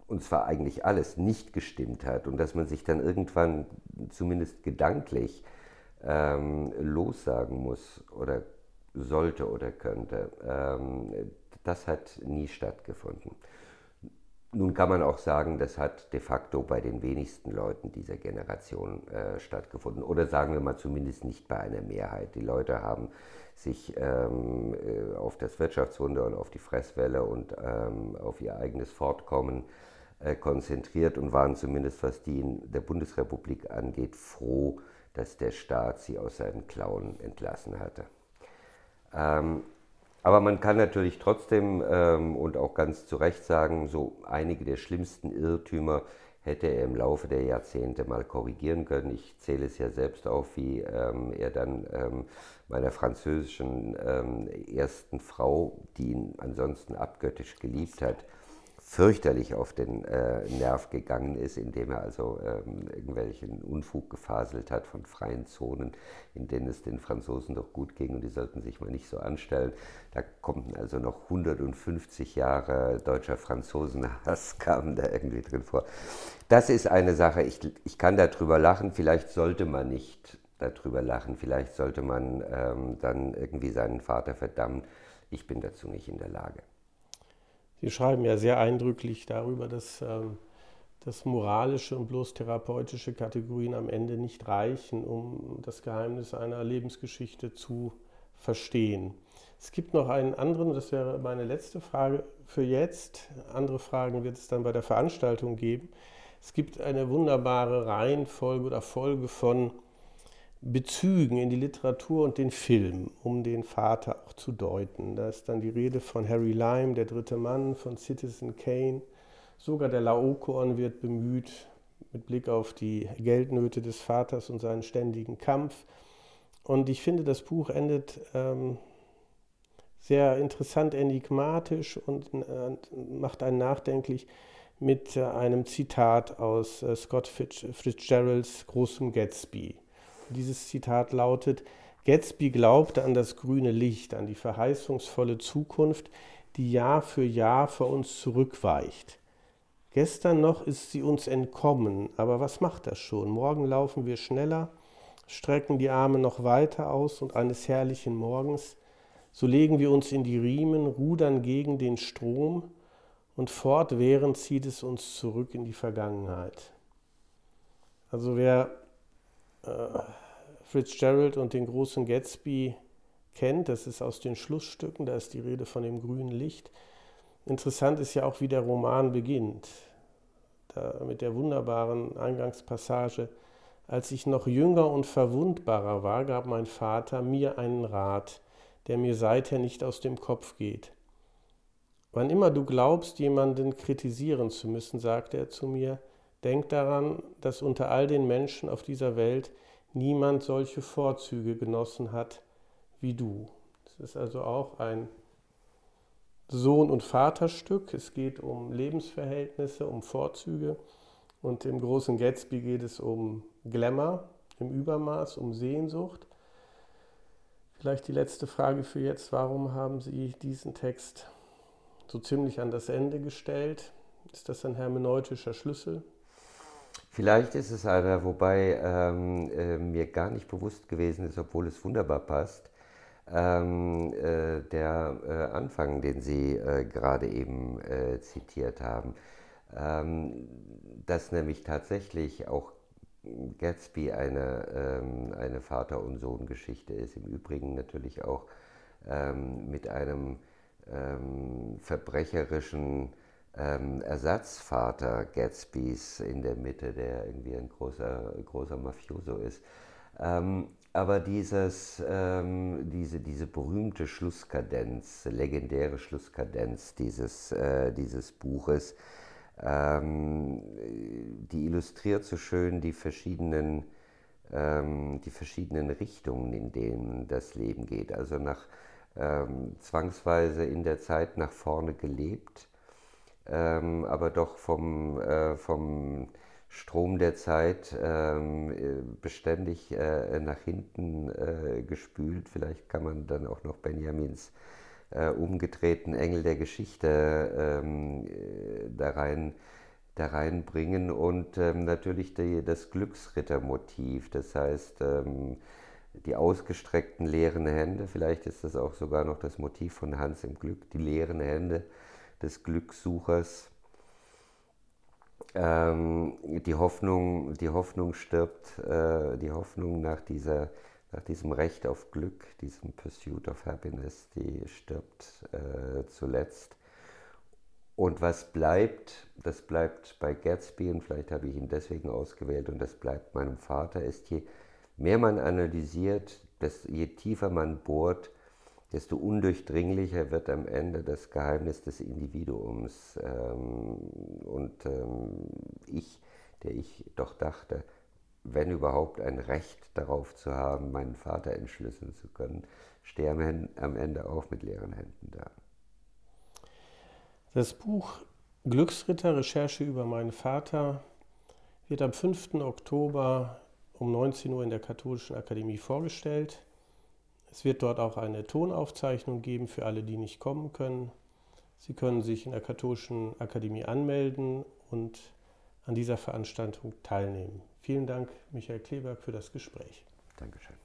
und 0.06 0.22
zwar 0.22 0.46
eigentlich 0.46 0.84
alles, 0.84 1.16
nicht 1.16 1.52
gestimmt 1.52 2.04
hat 2.04 2.28
und 2.28 2.36
dass 2.36 2.54
man 2.54 2.66
sich 2.66 2.84
dann 2.84 3.00
irgendwann 3.00 3.66
zumindest 4.10 4.62
gedanklich 4.62 5.44
ähm, 6.02 6.72
lossagen 6.78 7.58
muss 7.58 8.04
oder 8.12 8.42
sollte 8.94 9.50
oder 9.50 9.70
könnte. 9.72 10.30
Ähm, 10.42 11.30
das 11.64 11.86
hat 11.86 12.20
nie 12.24 12.48
stattgefunden. 12.48 13.36
Nun 14.52 14.74
kann 14.74 14.88
man 14.88 15.02
auch 15.02 15.18
sagen, 15.18 15.58
das 15.58 15.78
hat 15.78 16.12
de 16.12 16.18
facto 16.18 16.62
bei 16.62 16.80
den 16.80 17.02
wenigsten 17.02 17.52
Leuten 17.52 17.92
dieser 17.92 18.16
Generation 18.16 19.06
äh, 19.06 19.38
stattgefunden. 19.38 20.02
Oder 20.02 20.26
sagen 20.26 20.54
wir 20.54 20.60
mal 20.60 20.76
zumindest 20.76 21.24
nicht 21.24 21.46
bei 21.46 21.58
einer 21.58 21.82
Mehrheit. 21.82 22.34
Die 22.34 22.40
Leute 22.40 22.82
haben 22.82 23.10
sich 23.54 23.94
ähm, 23.96 24.74
äh, 24.74 25.14
auf 25.14 25.38
das 25.38 25.60
Wirtschaftswunder 25.60 26.26
und 26.26 26.34
auf 26.34 26.50
die 26.50 26.58
Fresswelle 26.58 27.22
und 27.22 27.54
ähm, 27.62 28.16
auf 28.16 28.40
ihr 28.40 28.56
eigenes 28.56 28.90
Fortkommen 28.90 29.66
äh, 30.18 30.34
konzentriert 30.34 31.16
und 31.16 31.32
waren 31.32 31.54
zumindest, 31.54 32.02
was 32.02 32.22
die 32.22 32.40
in 32.40 32.72
der 32.72 32.80
Bundesrepublik 32.80 33.70
angeht, 33.70 34.16
froh, 34.16 34.80
dass 35.12 35.36
der 35.36 35.52
Staat 35.52 36.00
sie 36.00 36.18
aus 36.18 36.38
seinen 36.38 36.66
Klauen 36.66 37.20
entlassen 37.20 37.78
hatte. 37.78 38.04
Ähm, 39.14 39.62
aber 40.22 40.40
man 40.40 40.60
kann 40.60 40.76
natürlich 40.76 41.18
trotzdem 41.18 41.82
ähm, 41.88 42.36
und 42.36 42.56
auch 42.56 42.74
ganz 42.74 43.06
zu 43.06 43.16
Recht 43.16 43.44
sagen, 43.44 43.88
so 43.88 44.16
einige 44.24 44.64
der 44.64 44.76
schlimmsten 44.76 45.32
Irrtümer 45.32 46.02
hätte 46.42 46.66
er 46.68 46.84
im 46.84 46.96
Laufe 46.96 47.28
der 47.28 47.42
Jahrzehnte 47.42 48.04
mal 48.04 48.24
korrigieren 48.24 48.84
können. 48.84 49.14
Ich 49.14 49.36
zähle 49.38 49.66
es 49.66 49.78
ja 49.78 49.90
selbst 49.90 50.26
auf, 50.26 50.56
wie 50.56 50.80
ähm, 50.80 51.32
er 51.32 51.50
dann 51.50 51.86
ähm, 51.92 52.24
meiner 52.68 52.90
französischen 52.90 53.96
ähm, 54.04 54.48
ersten 54.48 55.20
Frau, 55.20 55.76
die 55.96 56.12
ihn 56.12 56.34
ansonsten 56.38 56.94
abgöttisch 56.94 57.56
geliebt 57.56 58.00
hat, 58.00 58.24
fürchterlich 58.90 59.54
auf 59.54 59.72
den 59.72 60.04
äh, 60.04 60.42
Nerv 60.48 60.90
gegangen 60.90 61.36
ist, 61.36 61.56
indem 61.56 61.92
er 61.92 62.02
also 62.02 62.40
ähm, 62.44 62.88
irgendwelchen 62.88 63.62
Unfug 63.62 64.10
gefaselt 64.10 64.72
hat 64.72 64.84
von 64.84 65.06
freien 65.06 65.46
Zonen, 65.46 65.92
in 66.34 66.48
denen 66.48 66.66
es 66.66 66.82
den 66.82 66.98
Franzosen 66.98 67.54
doch 67.54 67.72
gut 67.72 67.94
ging 67.94 68.16
und 68.16 68.22
die 68.22 68.28
sollten 68.28 68.62
sich 68.62 68.80
mal 68.80 68.90
nicht 68.90 69.08
so 69.08 69.20
anstellen. 69.20 69.72
Da 70.10 70.22
kommen 70.42 70.74
also 70.76 70.98
noch 70.98 71.22
150 71.30 72.34
Jahre 72.34 73.00
deutscher 73.04 73.36
Franzosenhass 73.36 74.58
kamen 74.58 74.96
da 74.96 75.08
irgendwie 75.08 75.42
drin 75.42 75.62
vor. 75.62 75.84
Das 76.48 76.68
ist 76.68 76.88
eine 76.88 77.14
Sache, 77.14 77.42
ich, 77.42 77.60
ich 77.84 77.96
kann 77.96 78.16
darüber 78.16 78.58
lachen, 78.58 78.90
vielleicht 78.90 79.30
sollte 79.30 79.66
man 79.66 79.88
nicht 79.88 80.36
darüber 80.58 81.00
lachen, 81.00 81.36
vielleicht 81.36 81.76
sollte 81.76 82.02
man 82.02 82.42
ähm, 82.52 82.98
dann 83.00 83.34
irgendwie 83.34 83.70
seinen 83.70 84.00
Vater 84.00 84.34
verdammen. 84.34 84.82
Ich 85.30 85.46
bin 85.46 85.60
dazu 85.60 85.86
nicht 85.86 86.08
in 86.08 86.18
der 86.18 86.28
Lage. 86.28 86.60
Sie 87.80 87.90
schreiben 87.90 88.24
ja 88.24 88.36
sehr 88.36 88.58
eindrücklich 88.58 89.26
darüber, 89.26 89.68
dass, 89.68 90.02
ähm, 90.02 90.36
dass 91.00 91.24
moralische 91.24 91.96
und 91.96 92.08
bloß 92.08 92.34
therapeutische 92.34 93.14
Kategorien 93.14 93.74
am 93.74 93.88
Ende 93.88 94.18
nicht 94.18 94.46
reichen, 94.46 95.04
um 95.04 95.58
das 95.62 95.82
Geheimnis 95.82 96.34
einer 96.34 96.62
Lebensgeschichte 96.62 97.54
zu 97.54 97.92
verstehen. 98.36 99.14
Es 99.58 99.72
gibt 99.72 99.92
noch 99.94 100.08
einen 100.08 100.34
anderen, 100.34 100.72
das 100.72 100.92
wäre 100.92 101.18
meine 101.18 101.44
letzte 101.44 101.80
Frage 101.80 102.24
für 102.46 102.62
jetzt. 102.62 103.28
Andere 103.52 103.78
Fragen 103.78 104.24
wird 104.24 104.36
es 104.36 104.48
dann 104.48 104.62
bei 104.62 104.72
der 104.72 104.82
Veranstaltung 104.82 105.56
geben. 105.56 105.88
Es 106.40 106.54
gibt 106.54 106.80
eine 106.80 107.10
wunderbare 107.10 107.86
Reihenfolge 107.86 108.64
oder 108.64 108.80
Folge 108.80 109.28
von 109.28 109.72
Bezügen 110.62 111.38
in 111.38 111.48
die 111.48 111.56
Literatur 111.56 112.24
und 112.24 112.36
den 112.36 112.50
Film, 112.50 113.10
um 113.22 113.42
den 113.42 113.64
Vater 113.64 114.22
auch 114.26 114.34
zu 114.34 114.52
deuten. 114.52 115.16
Da 115.16 115.28
ist 115.28 115.48
dann 115.48 115.62
die 115.62 115.70
Rede 115.70 116.00
von 116.00 116.28
Harry 116.28 116.52
Lyme, 116.52 116.92
der 116.92 117.06
dritte 117.06 117.38
Mann, 117.38 117.76
von 117.76 117.96
Citizen 117.96 118.56
Kane. 118.56 119.00
Sogar 119.56 119.88
der 119.88 120.02
Laokoon 120.02 120.76
wird 120.76 121.00
bemüht, 121.00 121.66
mit 122.12 122.26
Blick 122.26 122.48
auf 122.48 122.74
die 122.74 123.08
Geldnöte 123.18 123.80
des 123.80 124.00
Vaters 124.00 124.50
und 124.50 124.60
seinen 124.60 124.82
ständigen 124.82 125.38
Kampf. 125.38 125.74
Und 126.62 126.90
ich 126.90 127.00
finde, 127.00 127.24
das 127.24 127.40
Buch 127.40 127.70
endet 127.70 128.20
ähm, 128.34 128.76
sehr 130.00 130.36
interessant, 130.36 130.92
enigmatisch 130.92 131.96
und 131.96 132.32
äh, 132.34 132.76
macht 133.18 133.42
einen 133.42 133.58
nachdenklich 133.58 134.26
mit 134.78 135.16
äh, 135.16 135.24
einem 135.24 135.64
Zitat 135.64 136.38
aus 136.38 136.82
äh, 136.82 136.96
Scott 136.96 137.28
Fitzgeralds 137.28 138.66
Großem 138.66 139.12
Gatsby. 139.12 139.76
Dieses 140.30 140.68
Zitat 140.68 141.12
lautet, 141.12 141.62
Gatsby 142.04 142.50
glaubte 142.50 143.04
an 143.04 143.14
das 143.14 143.36
grüne 143.36 143.72
Licht, 143.72 144.14
an 144.14 144.26
die 144.26 144.34
verheißungsvolle 144.34 145.38
Zukunft, 145.38 146.10
die 146.56 146.72
Jahr 146.72 147.02
für 147.02 147.24
Jahr 147.24 147.68
vor 147.68 147.90
uns 147.90 148.20
zurückweicht. 148.20 149.18
Gestern 149.92 150.40
noch 150.40 150.66
ist 150.66 150.92
sie 150.92 151.02
uns 151.02 151.26
entkommen, 151.26 152.10
aber 152.16 152.40
was 152.40 152.60
macht 152.60 152.86
das 152.86 152.98
schon? 152.98 153.28
Morgen 153.28 153.64
laufen 153.64 154.06
wir 154.06 154.16
schneller, 154.16 154.70
strecken 155.26 155.78
die 155.78 155.90
Arme 155.90 156.18
noch 156.18 156.42
weiter 156.42 156.92
aus 156.92 157.22
und 157.22 157.36
eines 157.36 157.68
herrlichen 157.68 158.14
Morgens, 158.14 158.76
so 159.32 159.46
legen 159.46 159.78
wir 159.78 159.90
uns 159.90 160.10
in 160.12 160.24
die 160.24 160.38
Riemen, 160.38 160.86
rudern 160.86 161.42
gegen 161.42 161.78
den 161.78 161.96
Strom 161.96 162.70
und 163.36 163.50
fortwährend 163.50 164.36
zieht 164.36 164.66
es 164.66 164.82
uns 164.82 165.16
zurück 165.16 165.54
in 165.54 165.64
die 165.64 165.72
Vergangenheit. 165.72 166.72
Also 168.10 168.36
wer 168.36 168.79
Fitzgerald 170.62 171.36
und 171.36 171.52
den 171.52 171.66
großen 171.66 172.06
Gatsby 172.06 172.76
kennt, 173.34 173.68
das 173.68 173.86
ist 173.86 174.02
aus 174.02 174.20
den 174.20 174.36
Schlussstücken, 174.36 175.06
da 175.06 175.16
ist 175.16 175.34
die 175.34 175.40
Rede 175.40 175.66
von 175.66 175.82
dem 175.82 176.00
grünen 176.00 176.30
Licht. 176.30 176.70
Interessant 177.46 178.00
ist 178.00 178.14
ja 178.14 178.24
auch, 178.24 178.40
wie 178.40 178.48
der 178.48 178.60
Roman 178.60 179.12
beginnt. 179.12 179.68
Da 180.68 181.02
mit 181.04 181.20
der 181.20 181.34
wunderbaren 181.34 182.16
Eingangspassage. 182.16 183.28
Als 183.88 184.12
ich 184.12 184.26
noch 184.26 184.46
jünger 184.46 184.88
und 184.88 185.04
verwundbarer 185.04 186.02
war, 186.02 186.24
gab 186.24 186.46
mein 186.46 186.66
Vater 186.66 187.22
mir 187.22 187.58
einen 187.58 187.84
Rat, 187.84 188.40
der 188.86 188.98
mir 188.98 189.14
seither 189.14 189.58
nicht 189.58 189.82
aus 189.82 190.00
dem 190.00 190.20
Kopf 190.20 190.56
geht. 190.58 190.92
Wann 192.12 192.30
immer 192.30 192.50
du 192.50 192.64
glaubst, 192.64 193.18
jemanden 193.18 193.76
kritisieren 193.76 194.50
zu 194.50 194.68
müssen, 194.68 195.00
sagte 195.00 195.38
er 195.38 195.48
zu 195.48 195.66
mir, 195.66 195.98
denk 196.44 196.68
daran, 196.68 197.22
dass 197.40 197.62
unter 197.62 197.90
all 197.90 198.06
den 198.06 198.26
Menschen 198.26 198.68
auf 198.68 198.82
dieser 198.82 199.16
Welt 199.16 199.50
niemand 199.92 200.42
solche 200.42 200.82
Vorzüge 200.82 201.56
genossen 201.56 202.12
hat 202.12 202.42
wie 203.00 203.14
du. 203.14 203.48
Es 203.84 203.98
ist 203.98 204.16
also 204.16 204.42
auch 204.42 204.78
ein 204.78 205.08
Sohn- 206.48 206.90
und 206.90 207.02
Vaterstück. 207.02 207.94
Es 207.94 208.14
geht 208.14 208.40
um 208.40 208.72
Lebensverhältnisse, 208.72 209.86
um 209.86 210.02
Vorzüge. 210.02 210.76
Und 211.42 211.64
im 211.64 211.80
großen 211.80 212.18
Gatsby 212.18 212.60
geht 212.60 212.82
es 212.82 213.00
um 213.00 213.44
Glamour 213.64 214.28
im 214.58 214.70
Übermaß, 214.70 215.38
um 215.38 215.54
Sehnsucht. 215.54 216.26
Vielleicht 217.74 218.08
die 218.08 218.12
letzte 218.12 218.46
Frage 218.46 218.84
für 218.84 219.00
jetzt. 219.00 219.32
Warum 219.32 219.72
haben 219.72 220.00
Sie 220.00 220.34
diesen 220.42 220.74
Text 220.74 221.26
so 222.08 222.18
ziemlich 222.18 222.60
an 222.60 222.70
das 222.70 222.88
Ende 222.88 223.20
gestellt? 223.20 223.92
Ist 224.32 224.48
das 224.48 224.64
ein 224.66 224.74
hermeneutischer 224.74 225.54
Schlüssel? 225.54 226.02
Vielleicht 227.12 227.56
ist 227.56 227.72
es 227.72 227.86
einer, 227.86 228.22
wobei 228.24 228.80
ähm, 228.82 229.50
äh, 229.50 229.78
mir 229.78 230.06
gar 230.06 230.30
nicht 230.30 230.46
bewusst 230.46 230.88
gewesen 230.88 231.28
ist, 231.28 231.38
obwohl 231.38 231.66
es 231.66 231.84
wunderbar 231.84 232.20
passt, 232.20 232.70
ähm, 233.32 234.12
äh, 234.14 234.60
der 234.70 235.16
äh, 235.26 235.32
Anfang, 235.56 236.02
den 236.02 236.20
Sie 236.20 236.54
äh, 236.56 236.84
gerade 236.84 237.26
eben 237.28 237.80
äh, 237.80 238.20
zitiert 238.20 238.80
haben, 238.80 239.14
ähm, 239.76 240.48
dass 241.06 241.32
nämlich 241.32 241.64
tatsächlich 241.64 242.46
auch 242.46 242.72
Gatsby 243.58 244.12
eine, 244.12 244.68
ähm, 245.02 245.34
eine 245.36 245.60
Vater- 245.60 246.02
und 246.02 246.18
Sohn-Geschichte 246.18 246.94
ist, 246.94 247.16
im 247.16 247.24
Übrigen 247.24 247.74
natürlich 247.74 248.24
auch 248.24 248.46
ähm, 249.08 249.68
mit 249.68 249.88
einem 249.88 250.38
ähm, 250.92 251.78
verbrecherischen 251.80 253.12
ähm, 253.56 254.02
Ersatzvater 254.02 255.24
Gatsbys 255.26 256.20
in 256.20 256.42
der 256.42 256.56
Mitte, 256.56 256.92
der 256.92 257.26
irgendwie 257.26 257.56
ein 257.56 257.68
großer, 257.68 258.34
großer 258.44 258.76
Mafioso 258.76 259.36
ist. 259.36 259.62
Ähm, 260.18 260.68
aber 260.92 261.20
dieses, 261.20 262.02
ähm, 262.06 262.90
diese, 262.90 263.20
diese 263.20 263.46
berühmte 263.46 264.06
Schlusskadenz, 264.06 265.24
legendäre 265.30 265.98
Schlusskadenz 265.98 266.94
dieses, 266.96 267.52
äh, 267.52 267.92
dieses 267.92 268.32
Buches, 268.32 268.96
ähm, 269.62 270.62
die 271.50 271.66
illustriert 271.66 272.24
so 272.24 272.36
schön 272.36 272.80
die 272.80 272.92
verschiedenen, 272.92 273.84
ähm, 274.52 275.20
die 275.24 275.30
verschiedenen 275.30 275.90
Richtungen, 275.90 276.52
in 276.52 276.72
denen 276.72 277.28
das 277.28 277.54
Leben 277.54 277.86
geht. 277.86 278.12
Also 278.12 278.38
nach 278.38 278.66
ähm, 279.16 279.76
zwangsweise 279.80 280.64
in 280.64 280.82
der 280.82 280.98
Zeit 281.00 281.36
nach 281.36 281.52
vorne 281.52 281.94
gelebt, 281.94 282.68
ähm, 283.50 284.04
aber 284.04 284.30
doch 284.30 284.56
vom, 284.56 285.20
äh, 285.20 285.56
vom 285.56 286.28
Strom 286.68 287.18
der 287.18 287.34
Zeit 287.34 287.96
ähm, 288.00 288.70
äh, 288.70 289.02
beständig 289.20 289.92
äh, 289.92 290.38
nach 290.40 290.58
hinten 290.60 291.28
äh, 291.30 291.82
gespült. 291.82 292.48
Vielleicht 292.48 292.88
kann 292.88 293.02
man 293.04 293.26
dann 293.26 293.46
auch 293.46 293.64
noch 293.64 293.76
Benjamins 293.78 294.52
äh, 295.10 295.28
umgedrehten 295.30 296.14
Engel 296.14 296.42
der 296.44 296.56
Geschichte 296.56 297.80
ähm, 297.82 298.26
äh, 298.26 298.88
da 298.96 299.10
rein 299.10 299.54
da 300.14 300.26
reinbringen. 300.26 301.10
Und 301.10 301.58
ähm, 301.58 301.84
natürlich 301.84 302.34
die, 302.34 302.62
das 302.62 302.90
Glücksrittermotiv, 302.90 304.30
das 304.30 304.54
heißt 304.54 305.00
ähm, 305.00 305.56
die 306.26 306.36
ausgestreckten 306.36 307.26
leeren 307.26 307.66
Hände, 307.66 308.06
vielleicht 308.06 308.46
ist 308.46 308.64
das 308.64 308.76
auch 308.76 308.94
sogar 308.94 309.24
noch 309.24 309.38
das 309.38 309.58
Motiv 309.58 309.94
von 309.94 310.18
Hans 310.18 310.44
im 310.44 310.58
Glück, 310.58 310.90
die 310.90 310.98
leeren 310.98 311.40
Hände 311.40 311.84
des 312.42 312.62
Glückssuchers. 312.62 313.70
Ähm, 315.54 316.38
die, 316.44 316.74
Hoffnung, 316.74 317.54
die 317.54 317.68
Hoffnung 317.68 318.14
stirbt, 318.14 318.78
äh, 318.78 319.36
die 319.38 319.50
Hoffnung 319.50 320.00
nach, 320.00 320.20
dieser, 320.20 320.70
nach 321.12 321.22
diesem 321.22 321.52
Recht 321.52 321.86
auf 321.86 322.10
Glück, 322.10 322.44
diesem 322.60 322.92
Pursuit 322.92 323.48
of 323.48 323.66
Happiness, 323.66 324.28
die 324.36 324.66
stirbt 324.68 325.44
äh, 325.52 326.06
zuletzt. 326.06 326.76
Und 327.96 328.22
was 328.22 328.50
bleibt, 328.52 329.28
das 329.42 329.60
bleibt 329.60 330.16
bei 330.20 330.32
Gatsby 330.32 330.90
und 330.90 331.02
vielleicht 331.02 331.32
habe 331.32 331.48
ich 331.48 331.56
ihn 331.56 331.68
deswegen 331.68 332.08
ausgewählt 332.08 332.68
und 332.68 332.78
das 332.78 332.94
bleibt 332.94 333.34
meinem 333.34 333.58
Vater, 333.58 334.02
ist 334.02 334.30
je 334.30 334.42
mehr 334.96 335.18
man 335.18 335.38
analysiert, 335.38 336.40
desto, 336.60 336.90
je 336.90 337.08
tiefer 337.08 337.50
man 337.50 337.80
bohrt, 337.82 338.30
desto 338.92 339.16
undurchdringlicher 339.16 340.30
wird 340.30 340.50
am 340.50 340.66
Ende 340.66 341.02
das 341.02 341.30
Geheimnis 341.30 341.82
des 341.82 342.00
Individuums. 342.00 343.18
Ähm, 343.22 343.98
und 344.44 344.84
ähm, 344.86 345.46
ich, 345.86 346.20
der 346.62 346.72
ich 346.72 347.04
doch 347.16 347.34
dachte, 347.34 347.84
wenn 348.42 348.70
überhaupt 348.70 349.20
ein 349.20 349.38
Recht 349.38 349.78
darauf 349.94 350.34
zu 350.34 350.52
haben, 350.52 350.92
meinen 350.92 351.14
Vater 351.14 351.52
entschlüsseln 351.52 352.14
zu 352.14 352.28
können, 352.28 352.64
stehe 353.02 353.30
am 353.30 353.96
Ende 353.96 354.28
auch 354.28 354.50
mit 354.50 354.62
leeren 354.62 354.92
Händen 354.92 355.30
da. 355.30 355.50
Das 357.52 357.74
Buch 357.74 358.20
Glücksritter, 358.64 359.36
Recherche 359.36 359.84
über 359.84 360.04
meinen 360.04 360.32
Vater 360.32 361.02
wird 361.88 362.02
am 362.02 362.12
5. 362.12 362.54
Oktober 362.54 363.60
um 363.94 364.12
19 364.12 364.52
Uhr 364.52 364.62
in 364.62 364.70
der 364.70 364.80
Katholischen 364.80 365.36
Akademie 365.36 365.76
vorgestellt. 365.76 366.62
Es 367.50 367.64
wird 367.64 367.82
dort 367.82 367.98
auch 367.98 368.16
eine 368.16 368.46
Tonaufzeichnung 368.46 369.42
geben 369.42 369.68
für 369.68 369.86
alle, 369.86 370.02
die 370.02 370.16
nicht 370.16 370.38
kommen 370.38 370.72
können. 370.72 371.10
Sie 371.78 371.94
können 371.94 372.22
sich 372.22 372.46
in 372.46 372.52
der 372.52 372.60
Katholischen 372.60 373.34
Akademie 373.40 373.84
anmelden 373.84 374.64
und 374.90 375.18
an 375.86 375.94
dieser 375.94 376.16
Veranstaltung 376.16 376.92
teilnehmen. 377.02 377.62
Vielen 377.80 378.06
Dank, 378.06 378.30
Michael 378.52 378.80
Kleberg, 378.80 379.22
für 379.22 379.32
das 379.32 379.50
Gespräch. 379.50 380.04
Dankeschön. 380.36 380.76